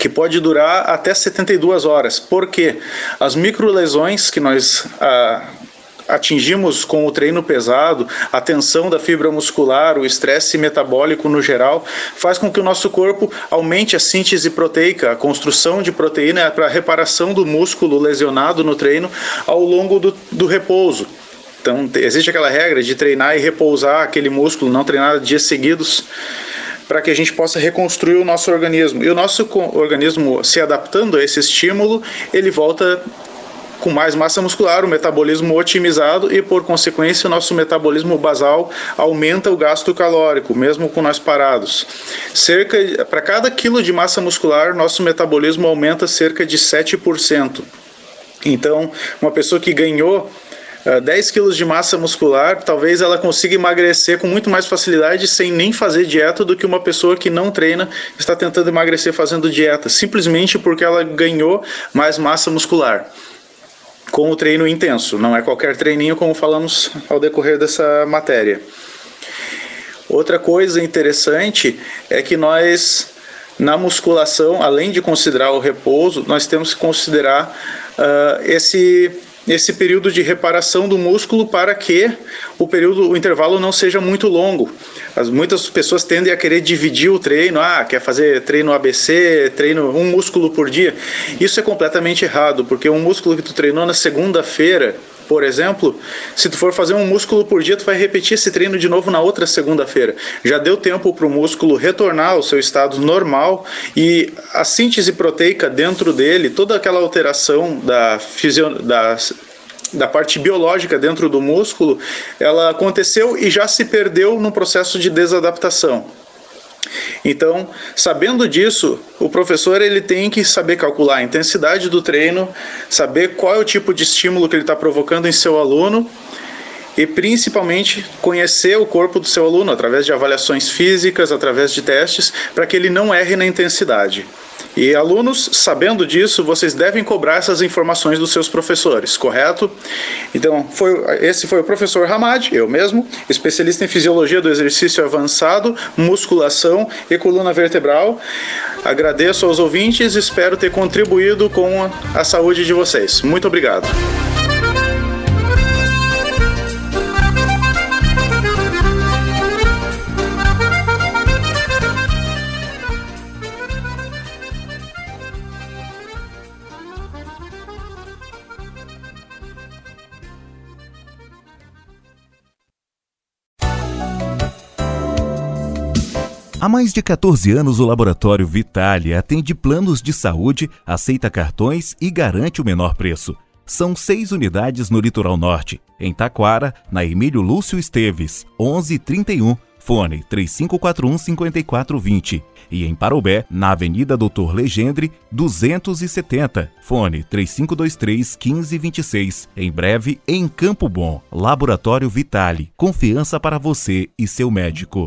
que 0.00 0.08
pode 0.08 0.40
durar 0.40 0.88
até 0.88 1.12
72 1.12 1.84
horas. 1.84 2.18
Porque 2.18 2.78
as 3.20 3.36
microlesões 3.36 4.30
que 4.30 4.40
nós 4.40 4.86
ah, 4.98 5.42
atingimos 6.08 6.86
com 6.86 7.06
o 7.06 7.12
treino 7.12 7.42
pesado, 7.42 8.08
a 8.32 8.40
tensão 8.40 8.88
da 8.88 8.98
fibra 8.98 9.30
muscular, 9.30 9.98
o 9.98 10.06
estresse 10.06 10.56
metabólico 10.56 11.28
no 11.28 11.42
geral, 11.42 11.84
faz 12.16 12.38
com 12.38 12.50
que 12.50 12.58
o 12.58 12.62
nosso 12.62 12.88
corpo 12.88 13.30
aumente 13.50 13.94
a 13.94 14.00
síntese 14.00 14.48
proteica, 14.48 15.12
a 15.12 15.16
construção 15.16 15.82
de 15.82 15.92
proteína 15.92 16.50
para 16.50 16.64
a 16.64 16.70
reparação 16.70 17.34
do 17.34 17.44
músculo 17.44 17.98
lesionado 17.98 18.64
no 18.64 18.74
treino 18.74 19.10
ao 19.46 19.62
longo 19.62 20.00
do, 20.00 20.16
do 20.32 20.46
repouso. 20.46 21.06
Então, 21.60 21.90
existe 21.94 22.30
aquela 22.30 22.48
regra 22.48 22.82
de 22.82 22.94
treinar 22.94 23.36
e 23.36 23.38
repousar 23.38 24.02
aquele 24.02 24.30
músculo, 24.30 24.72
não 24.72 24.82
treinar 24.82 25.20
dias 25.20 25.42
seguidos 25.42 26.04
para 26.90 27.00
que 27.00 27.08
a 27.08 27.14
gente 27.14 27.32
possa 27.32 27.60
reconstruir 27.60 28.16
o 28.16 28.24
nosso 28.24 28.50
organismo. 28.50 29.04
E 29.04 29.08
o 29.08 29.14
nosso 29.14 29.48
organismo, 29.74 30.42
se 30.42 30.60
adaptando 30.60 31.16
a 31.16 31.22
esse 31.22 31.38
estímulo, 31.38 32.02
ele 32.34 32.50
volta 32.50 33.00
com 33.78 33.90
mais 33.90 34.16
massa 34.16 34.42
muscular, 34.42 34.84
o 34.84 34.88
metabolismo 34.88 35.56
otimizado 35.56 36.34
e, 36.34 36.42
por 36.42 36.64
consequência, 36.64 37.28
o 37.28 37.30
nosso 37.30 37.54
metabolismo 37.54 38.18
basal 38.18 38.72
aumenta 38.98 39.52
o 39.52 39.56
gasto 39.56 39.94
calórico, 39.94 40.52
mesmo 40.52 40.88
com 40.88 41.00
nós 41.00 41.16
parados. 41.16 41.86
Cerca 42.34 42.76
para 43.04 43.20
cada 43.20 43.48
quilo 43.52 43.80
de 43.84 43.92
massa 43.92 44.20
muscular, 44.20 44.74
nosso 44.74 45.00
metabolismo 45.04 45.68
aumenta 45.68 46.08
cerca 46.08 46.44
de 46.44 46.58
7%. 46.58 47.62
Então, 48.44 48.90
uma 49.22 49.30
pessoa 49.30 49.60
que 49.60 49.72
ganhou 49.72 50.28
10 51.02 51.28
ah, 51.28 51.32
quilos 51.32 51.56
de 51.56 51.64
massa 51.64 51.98
muscular, 51.98 52.62
talvez 52.62 53.02
ela 53.02 53.18
consiga 53.18 53.54
emagrecer 53.54 54.18
com 54.18 54.26
muito 54.26 54.48
mais 54.48 54.66
facilidade 54.66 55.28
sem 55.28 55.52
nem 55.52 55.72
fazer 55.72 56.06
dieta 56.06 56.44
do 56.44 56.56
que 56.56 56.64
uma 56.64 56.80
pessoa 56.80 57.16
que 57.16 57.28
não 57.28 57.50
treina 57.50 57.88
está 58.18 58.34
tentando 58.34 58.68
emagrecer 58.68 59.12
fazendo 59.12 59.50
dieta, 59.50 59.88
simplesmente 59.90 60.58
porque 60.58 60.82
ela 60.82 61.04
ganhou 61.04 61.62
mais 61.92 62.16
massa 62.16 62.50
muscular 62.50 63.10
com 64.10 64.30
o 64.30 64.36
treino 64.36 64.66
intenso. 64.66 65.18
Não 65.18 65.36
é 65.36 65.42
qualquer 65.42 65.76
treininho, 65.76 66.16
como 66.16 66.34
falamos 66.34 66.90
ao 67.08 67.20
decorrer 67.20 67.58
dessa 67.58 68.04
matéria. 68.06 68.60
Outra 70.08 70.38
coisa 70.38 70.82
interessante 70.82 71.78
é 72.08 72.20
que 72.20 72.36
nós, 72.36 73.10
na 73.58 73.76
musculação, 73.76 74.62
além 74.62 74.90
de 74.90 75.00
considerar 75.00 75.52
o 75.52 75.60
repouso, 75.60 76.24
nós 76.26 76.46
temos 76.46 76.74
que 76.74 76.80
considerar 76.80 77.56
uh, 77.96 78.42
esse 78.42 79.12
esse 79.48 79.72
período 79.72 80.12
de 80.12 80.22
reparação 80.22 80.88
do 80.88 80.98
músculo 80.98 81.46
para 81.46 81.74
que 81.74 82.10
o 82.58 82.68
período, 82.68 83.08
o 83.08 83.16
intervalo 83.16 83.58
não 83.58 83.72
seja 83.72 84.00
muito 84.00 84.28
longo. 84.28 84.70
As, 85.16 85.30
muitas 85.30 85.68
pessoas 85.68 86.04
tendem 86.04 86.32
a 86.32 86.36
querer 86.36 86.60
dividir 86.60 87.10
o 87.10 87.18
treino, 87.18 87.60
ah, 87.60 87.84
quer 87.84 88.00
fazer 88.00 88.42
treino 88.42 88.72
ABC, 88.72 89.52
treino 89.56 89.96
um 89.96 90.04
músculo 90.04 90.50
por 90.50 90.68
dia. 90.68 90.94
Isso 91.40 91.58
é 91.58 91.62
completamente 91.62 92.24
errado, 92.24 92.64
porque 92.64 92.88
um 92.88 93.00
músculo 93.00 93.36
que 93.36 93.42
tu 93.42 93.54
treinou 93.54 93.86
na 93.86 93.94
segunda-feira, 93.94 94.96
por 95.30 95.44
exemplo, 95.44 95.96
se 96.34 96.48
tu 96.48 96.58
for 96.58 96.72
fazer 96.72 96.94
um 96.94 97.06
músculo 97.06 97.44
por 97.44 97.62
dia, 97.62 97.76
tu 97.76 97.84
vai 97.84 97.96
repetir 97.96 98.34
esse 98.34 98.50
treino 98.50 98.76
de 98.76 98.88
novo 98.88 99.12
na 99.12 99.20
outra 99.20 99.46
segunda-feira. 99.46 100.16
Já 100.44 100.58
deu 100.58 100.76
tempo 100.76 101.14
para 101.14 101.24
o 101.24 101.30
músculo 101.30 101.76
retornar 101.76 102.32
ao 102.32 102.42
seu 102.42 102.58
estado 102.58 102.98
normal 102.98 103.64
e 103.96 104.32
a 104.52 104.64
síntese 104.64 105.12
proteica 105.12 105.70
dentro 105.70 106.12
dele, 106.12 106.50
toda 106.50 106.74
aquela 106.74 106.98
alteração 106.98 107.78
da, 107.78 108.18
fisio... 108.18 108.82
da 108.82 109.16
da 109.92 110.06
parte 110.06 110.38
biológica 110.38 110.96
dentro 110.96 111.28
do 111.28 111.40
músculo, 111.40 111.98
ela 112.38 112.70
aconteceu 112.70 113.36
e 113.36 113.50
já 113.50 113.66
se 113.66 113.84
perdeu 113.84 114.40
no 114.40 114.52
processo 114.52 115.00
de 115.00 115.10
desadaptação. 115.10 116.06
Então, 117.24 117.68
sabendo 117.94 118.48
disso, 118.48 118.98
o 119.18 119.28
professor 119.28 119.82
ele 119.82 120.00
tem 120.00 120.30
que 120.30 120.44
saber 120.44 120.76
calcular 120.76 121.16
a 121.16 121.22
intensidade 121.22 121.88
do 121.88 122.00
treino, 122.00 122.48
saber 122.88 123.36
qual 123.36 123.54
é 123.54 123.58
o 123.58 123.64
tipo 123.64 123.92
de 123.92 124.02
estímulo 124.02 124.48
que 124.48 124.56
ele 124.56 124.62
está 124.62 124.74
provocando 124.74 125.28
em 125.28 125.32
seu 125.32 125.58
aluno 125.58 126.08
e 126.96 127.06
principalmente 127.06 128.04
conhecer 128.20 128.76
o 128.76 128.86
corpo 128.86 129.20
do 129.20 129.26
seu 129.26 129.44
aluno 129.44 129.70
através 129.70 130.04
de 130.04 130.12
avaliações 130.12 130.68
físicas, 130.68 131.30
através 131.30 131.72
de 131.72 131.82
testes, 131.82 132.32
para 132.54 132.66
que 132.66 132.76
ele 132.76 132.90
não 132.90 133.14
erre 133.14 133.36
na 133.36 133.46
intensidade. 133.46 134.26
E 134.76 134.94
alunos, 134.94 135.50
sabendo 135.52 136.06
disso, 136.06 136.44
vocês 136.44 136.74
devem 136.74 137.02
cobrar 137.02 137.36
essas 137.36 137.60
informações 137.60 138.18
dos 138.18 138.32
seus 138.32 138.48
professores, 138.48 139.16
correto? 139.16 139.70
Então, 140.34 140.66
foi, 140.70 140.94
esse 141.20 141.46
foi 141.46 141.60
o 141.60 141.64
professor 141.64 142.10
Hamad, 142.10 142.50
eu 142.52 142.68
mesmo, 142.68 143.06
especialista 143.28 143.84
em 143.84 143.88
fisiologia 143.88 144.40
do 144.40 144.48
exercício 144.48 145.04
avançado, 145.04 145.76
musculação 145.96 146.88
e 147.10 147.18
coluna 147.18 147.52
vertebral. 147.52 148.20
Agradeço 148.84 149.44
aos 149.44 149.58
ouvintes 149.58 150.14
e 150.14 150.18
espero 150.18 150.56
ter 150.56 150.70
contribuído 150.70 151.50
com 151.50 151.82
a, 151.82 152.20
a 152.20 152.24
saúde 152.24 152.64
de 152.64 152.72
vocês. 152.72 153.22
Muito 153.22 153.48
obrigado. 153.48 153.88
Mais 176.70 176.92
de 176.92 177.02
14 177.02 177.50
anos, 177.50 177.80
o 177.80 177.84
Laboratório 177.84 178.46
Vitale 178.46 179.12
atende 179.12 179.52
planos 179.54 180.00
de 180.00 180.12
saúde, 180.12 180.70
aceita 180.86 181.28
cartões 181.28 181.96
e 182.00 182.08
garante 182.10 182.62
o 182.62 182.64
menor 182.64 182.94
preço. 182.94 183.36
São 183.66 183.96
seis 183.96 184.30
unidades 184.30 184.88
no 184.88 185.00
Litoral 185.00 185.36
Norte, 185.36 185.80
em 185.98 186.14
Taquara, 186.14 186.72
na 186.90 187.04
Emílio 187.04 187.42
Lúcio 187.42 187.76
Esteves, 187.76 188.46
1131, 188.58 189.56
fone 189.80 190.24
3541-5420. 190.30 192.40
E 192.70 192.84
em 192.84 192.94
Parobé, 192.94 193.44
na 193.50 193.72
Avenida 193.72 194.16
Doutor 194.16 194.54
Legendre, 194.54 195.10
270, 195.32 196.70
fone 196.82 197.24
3523-1526. 197.24 199.48
Em 199.56 199.72
breve, 199.72 200.20
em 200.26 200.46
Campo 200.46 200.88
Bom, 200.88 201.20
Laboratório 201.32 202.08
Vitale, 202.08 202.70
confiança 202.76 203.40
para 203.40 203.58
você 203.58 204.08
e 204.16 204.28
seu 204.28 204.52
médico. 204.52 205.06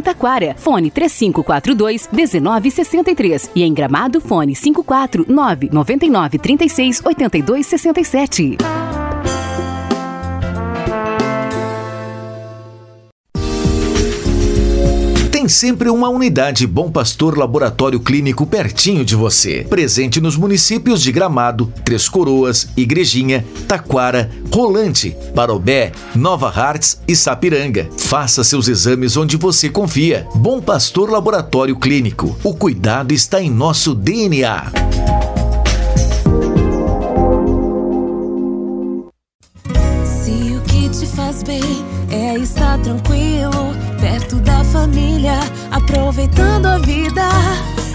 Taquara, 0.01 0.55
fone 0.57 0.91
3542 0.91 2.09
1963 2.11 3.51
e 3.55 3.63
em 3.63 3.73
Gramado, 3.73 4.19
fone 4.19 4.55
549 4.55 5.69
99 5.71 6.39
36 6.39 7.01
82 7.05 7.67
67. 7.67 8.57
Tem 15.41 15.49
sempre 15.49 15.89
uma 15.89 16.07
unidade 16.07 16.67
Bom 16.67 16.91
Pastor 16.91 17.35
Laboratório 17.35 17.99
Clínico 17.99 18.45
pertinho 18.45 19.03
de 19.03 19.15
você. 19.15 19.65
Presente 19.67 20.21
nos 20.21 20.37
municípios 20.37 21.01
de 21.01 21.11
Gramado, 21.11 21.73
Três 21.83 22.07
Coroas, 22.07 22.67
Igrejinha, 22.77 23.43
Taquara, 23.67 24.29
Rolante, 24.53 25.17
Parobé, 25.33 25.93
Nova 26.13 26.47
Hartz 26.47 27.01
e 27.07 27.15
Sapiranga. 27.15 27.89
Faça 27.97 28.43
seus 28.43 28.67
exames 28.67 29.17
onde 29.17 29.35
você 29.35 29.67
confia. 29.67 30.27
Bom 30.35 30.61
Pastor 30.61 31.09
Laboratório 31.09 31.75
Clínico. 31.75 32.37
O 32.43 32.53
cuidado 32.53 33.11
está 33.11 33.41
em 33.41 33.49
nosso 33.49 33.95
DNA. 33.95 34.71
Se 40.05 40.55
o 40.55 40.61
que 40.67 40.87
te 40.89 41.07
faz 41.07 41.41
bem 41.41 41.83
é 42.11 42.37
estar 42.37 42.77
tranquilo, 42.77 43.73
perto 43.99 44.30
família, 44.81 45.39
aproveitando 45.69 46.65
a 46.65 46.79
vida. 46.79 47.29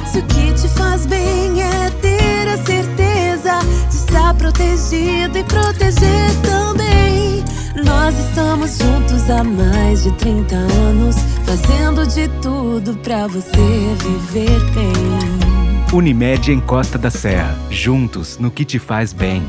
Se 0.07 0.21
o 0.21 0.23
que 0.23 0.53
te 0.53 0.69
faz 0.69 1.05
bem 1.05 1.61
é 1.61 1.91
ter 2.01 2.49
a 2.49 2.57
certeza 2.59 3.59
de 3.91 3.97
estar 3.97 4.35
protegido 4.35 5.37
e 5.37 5.45
proteger 5.45 6.31
também. 6.43 7.45
Nós 7.85 8.17
estamos 8.19 8.79
juntos 8.79 9.29
há 9.29 9.43
mais 9.43 10.05
de 10.05 10.13
30 10.13 10.55
anos, 10.55 11.17
fazendo 11.45 12.07
de 12.07 12.29
tudo 12.41 12.97
pra 12.99 13.27
você 13.27 13.97
viver 14.01 14.61
bem. 14.73 15.93
Unimed 15.93 16.53
em 16.53 16.61
Costa 16.61 16.97
da 16.97 17.11
Serra, 17.11 17.59
juntos 17.69 18.39
no 18.39 18.51
que 18.51 18.65
te 18.65 18.79
faz 18.79 19.13
bem. 19.13 19.43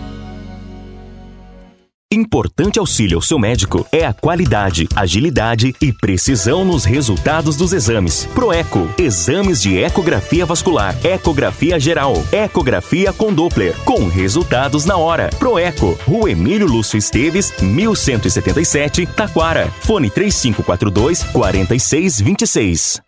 Importante 2.17 2.80
auxílio 2.80 3.19
ao 3.19 3.21
seu 3.21 3.38
médico 3.38 3.86
é 3.91 4.03
a 4.03 4.12
qualidade, 4.12 4.89
agilidade 4.95 5.75
e 5.80 5.93
precisão 5.93 6.65
nos 6.65 6.84
resultados 6.84 7.56
dos 7.56 7.73
exames. 7.73 8.25
Proeco, 8.34 8.89
exames 8.97 9.62
de 9.62 9.77
ecografia 9.77 10.43
vascular, 10.43 10.97
ecografia 11.06 11.80
geral, 11.80 12.15
ecografia 12.32 13.13
com 13.13 13.32
Doppler, 13.32 13.77
com 13.86 14.08
resultados 14.08 14.84
na 14.84 14.97
hora. 14.97 15.30
Proeco, 15.38 15.95
Rua 16.08 16.32
Emílio 16.32 16.65
Lúcio 16.65 16.97
Esteves, 16.97 17.53
1177, 17.62 19.06
Taquara. 19.06 19.71
Fone 19.82 20.10
3542 20.10 21.23
4626. 21.25 22.99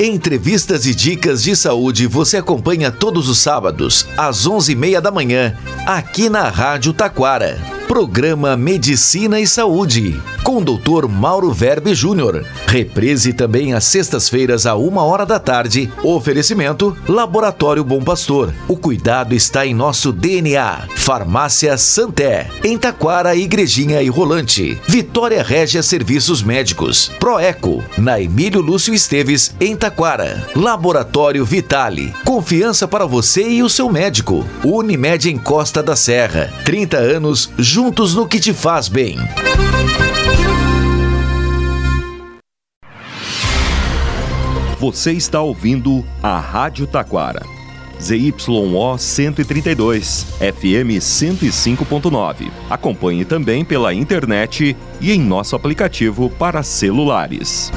Entrevistas 0.00 0.86
e 0.86 0.94
dicas 0.94 1.42
de 1.42 1.56
saúde 1.56 2.06
você 2.06 2.36
acompanha 2.36 2.88
todos 2.88 3.28
os 3.28 3.38
sábados, 3.38 4.06
às 4.16 4.46
11h30 4.46 5.00
da 5.00 5.10
manhã, 5.10 5.58
aqui 5.84 6.28
na 6.28 6.48
Rádio 6.48 6.92
Taquara. 6.92 7.77
Programa 7.88 8.54
Medicina 8.54 9.40
e 9.40 9.46
Saúde, 9.46 10.20
com 10.44 10.58
o 10.58 10.64
Dr. 10.64 11.08
Mauro 11.08 11.50
Verbe 11.50 11.94
Júnior. 11.94 12.44
Reprise 12.66 13.32
também 13.32 13.72
às 13.72 13.84
sextas-feiras, 13.84 14.66
à 14.66 14.74
uma 14.74 15.02
hora 15.02 15.24
da 15.24 15.38
tarde. 15.38 15.90
Oferecimento: 16.02 16.94
Laboratório 17.08 17.82
Bom 17.82 18.02
Pastor. 18.02 18.52
O 18.68 18.76
cuidado 18.76 19.34
está 19.34 19.66
em 19.66 19.72
nosso 19.72 20.12
DNA. 20.12 20.86
Farmácia 20.96 21.78
Santé, 21.78 22.50
em 22.62 22.76
Taquara, 22.76 23.34
Igrejinha 23.34 24.02
e 24.02 24.08
Rolante. 24.08 24.78
Vitória 24.86 25.42
Régia 25.42 25.82
Serviços 25.82 26.42
Médicos. 26.42 27.10
Proeco, 27.18 27.82
na 27.96 28.20
Emílio 28.20 28.60
Lúcio 28.60 28.92
Esteves, 28.92 29.54
em 29.58 29.74
Taquara. 29.74 30.46
Laboratório 30.54 31.42
Vitale. 31.42 32.12
Confiança 32.26 32.86
para 32.86 33.06
você 33.06 33.48
e 33.48 33.62
o 33.62 33.70
seu 33.70 33.90
médico. 33.90 34.44
Unimed 34.62 35.30
em 35.30 35.38
Costa 35.38 35.82
da 35.82 35.96
Serra. 35.96 36.52
30 36.66 36.98
anos 36.98 37.50
juntos 37.78 38.12
no 38.12 38.26
que 38.26 38.40
te 38.40 38.52
faz 38.52 38.88
bem. 38.88 39.16
Você 44.80 45.12
está 45.12 45.40
ouvindo 45.40 46.04
a 46.20 46.40
Rádio 46.40 46.88
Taquara. 46.88 47.40
ZYO 48.02 48.98
132, 48.98 50.26
FM 50.40 50.98
105.9. 50.98 52.50
Acompanhe 52.68 53.24
também 53.24 53.64
pela 53.64 53.94
internet 53.94 54.76
e 55.00 55.12
em 55.12 55.20
nosso 55.20 55.54
aplicativo 55.54 56.28
para 56.30 56.64
celulares. 56.64 57.70